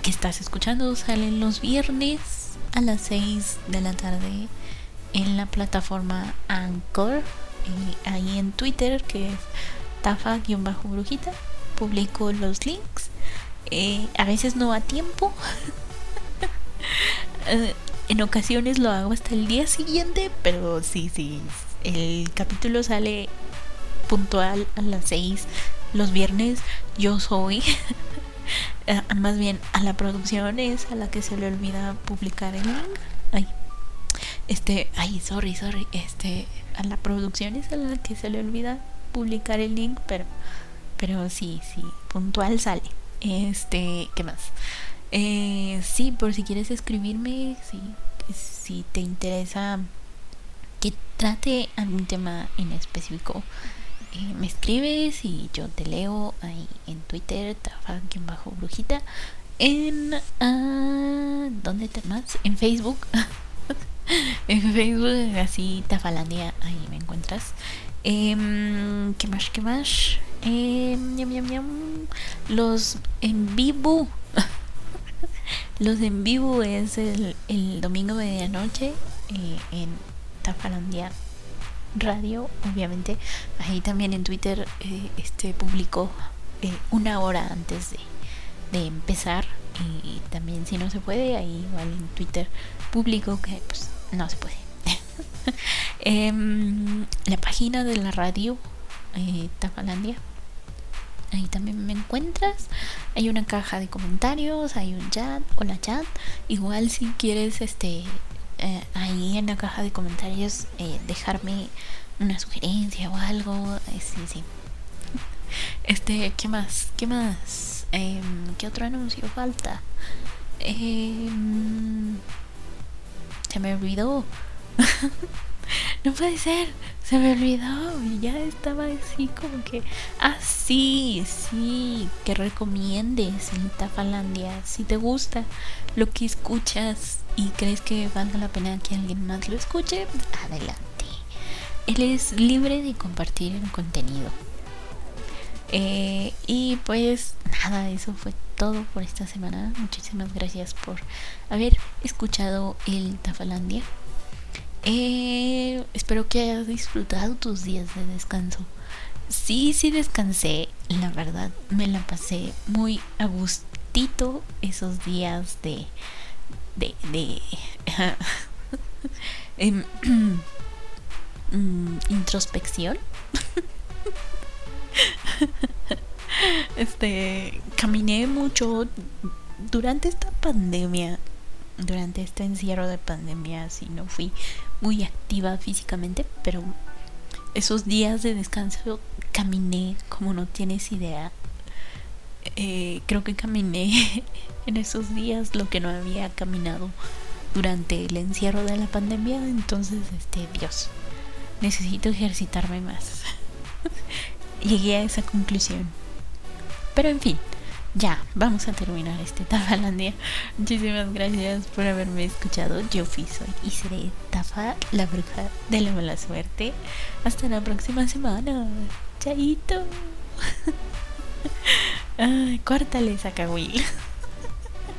[0.05, 2.19] que estás escuchando sale los viernes
[2.75, 4.47] a las 6 de la tarde
[5.13, 7.23] en la plataforma Anchor
[7.65, 9.39] y ahí en Twitter que es
[10.03, 11.31] tafa-brujita
[11.79, 13.09] publico los links
[13.71, 15.33] eh, a veces no a tiempo
[17.47, 17.73] eh,
[18.07, 21.41] en ocasiones lo hago hasta el día siguiente pero sí sí
[21.83, 23.27] el capítulo sale
[24.07, 25.47] puntual a las 6
[25.95, 26.59] los viernes.
[26.97, 27.63] Yo soy,
[29.15, 32.99] más bien a la producción es a la que se le olvida publicar el link.
[33.31, 33.47] Ay,
[34.47, 35.87] este, ay, sorry, sorry.
[35.91, 38.79] Este, a la producción es a la que se le olvida
[39.11, 40.25] publicar el link, pero,
[40.97, 42.83] pero sí, sí, puntual sale.
[43.21, 44.51] Este, ¿qué más?
[45.11, 47.79] Eh, sí, por si quieres escribirme, si,
[48.33, 49.79] si te interesa
[50.79, 53.43] que trate algún tema en específico,
[54.15, 57.57] eh, me escribes y yo te leo ahí en Twitter,
[58.25, 59.01] bajo brujita
[59.59, 60.13] En.
[60.39, 62.37] Uh, ¿Dónde te más?
[62.43, 62.97] En Facebook.
[64.47, 67.53] en Facebook, así Tafalandia, ahí me encuentras.
[68.05, 69.49] Eh, ¿Qué más?
[69.49, 70.17] ¿Qué más?
[70.43, 70.97] Eh,
[72.47, 74.07] Los en vivo.
[75.79, 78.93] Los en vivo es el, el domingo medianoche
[79.29, 79.89] eh, en
[80.41, 81.11] Tafalandia
[81.95, 83.17] Radio, obviamente.
[83.59, 86.09] Ahí también en Twitter eh, este publicó
[86.61, 87.99] eh, una hora antes de,
[88.71, 89.45] de empezar.
[90.03, 92.47] Y, también si no se puede, ahí igual en Twitter
[92.91, 94.55] publico que pues no se puede.
[95.99, 98.57] Em, la página de la radio
[99.15, 100.15] eh, Tafalandia
[101.35, 102.67] ahí también me encuentras.
[103.15, 106.05] Hay una caja de comentarios, hay un chat, hola chat.
[106.47, 108.03] Igual si quieres este
[108.57, 111.67] eh, ahí en la caja de comentarios eh, dejarme
[112.19, 114.43] una sugerencia o algo, eh, sí, sí.
[115.83, 116.89] Este, ¿qué más?
[116.97, 117.87] ¿Qué más?
[117.91, 119.81] Em, ¿Qué otro anuncio falta?
[120.59, 122.17] Em,
[123.49, 124.25] se me olvidó.
[126.03, 126.69] no puede ser,
[127.03, 128.01] se me olvidó.
[128.03, 129.83] Y ya estaba así como que.
[130.19, 134.61] Ah, sí, sí, que recomiendes en Tafalandia.
[134.65, 135.43] Si te gusta
[135.95, 140.07] lo que escuchas y crees que valga la pena que alguien más lo escuche,
[140.45, 141.05] adelante.
[141.87, 144.29] Él es libre de compartir el contenido.
[145.71, 149.73] Eh, y pues nada, eso fue todo por esta semana.
[149.77, 150.97] Muchísimas gracias por
[151.49, 153.83] haber escuchado el Tafalandia.
[154.83, 158.59] Eh, espero que hayas disfrutado tus días de descanso.
[159.29, 165.87] Sí, sí descansé, la verdad, me la pasé muy a gustito esos días de...
[166.75, 166.95] de...
[167.11, 167.41] de...
[169.57, 169.83] Em,
[171.51, 172.97] mm, introspección.
[176.75, 178.87] este, caminé mucho
[179.71, 181.19] durante esta pandemia,
[181.77, 184.31] durante este encierro de pandemia, si no fui
[184.81, 186.63] muy activa físicamente, pero
[187.53, 188.99] esos días de descanso
[189.31, 191.31] caminé como no tienes idea.
[192.57, 194.23] Eh, creo que caminé
[194.65, 196.89] en esos días lo que no había caminado
[197.53, 199.37] durante el encierro de la pandemia.
[199.37, 200.89] Entonces, este, Dios,
[201.61, 203.23] necesito ejercitarme más.
[204.63, 205.87] Llegué a esa conclusión.
[206.93, 207.37] Pero en fin,
[207.97, 210.13] ya, vamos a terminar este Tafalandia.
[210.57, 212.81] Muchísimas gracias por haberme escuchado.
[212.91, 216.73] Yo fui, soy y seré Tafa, la bruja de la mala suerte.
[217.23, 218.67] Hasta la próxima semana.
[219.19, 219.83] Chaito.
[222.17, 223.83] Ay, córtale Will.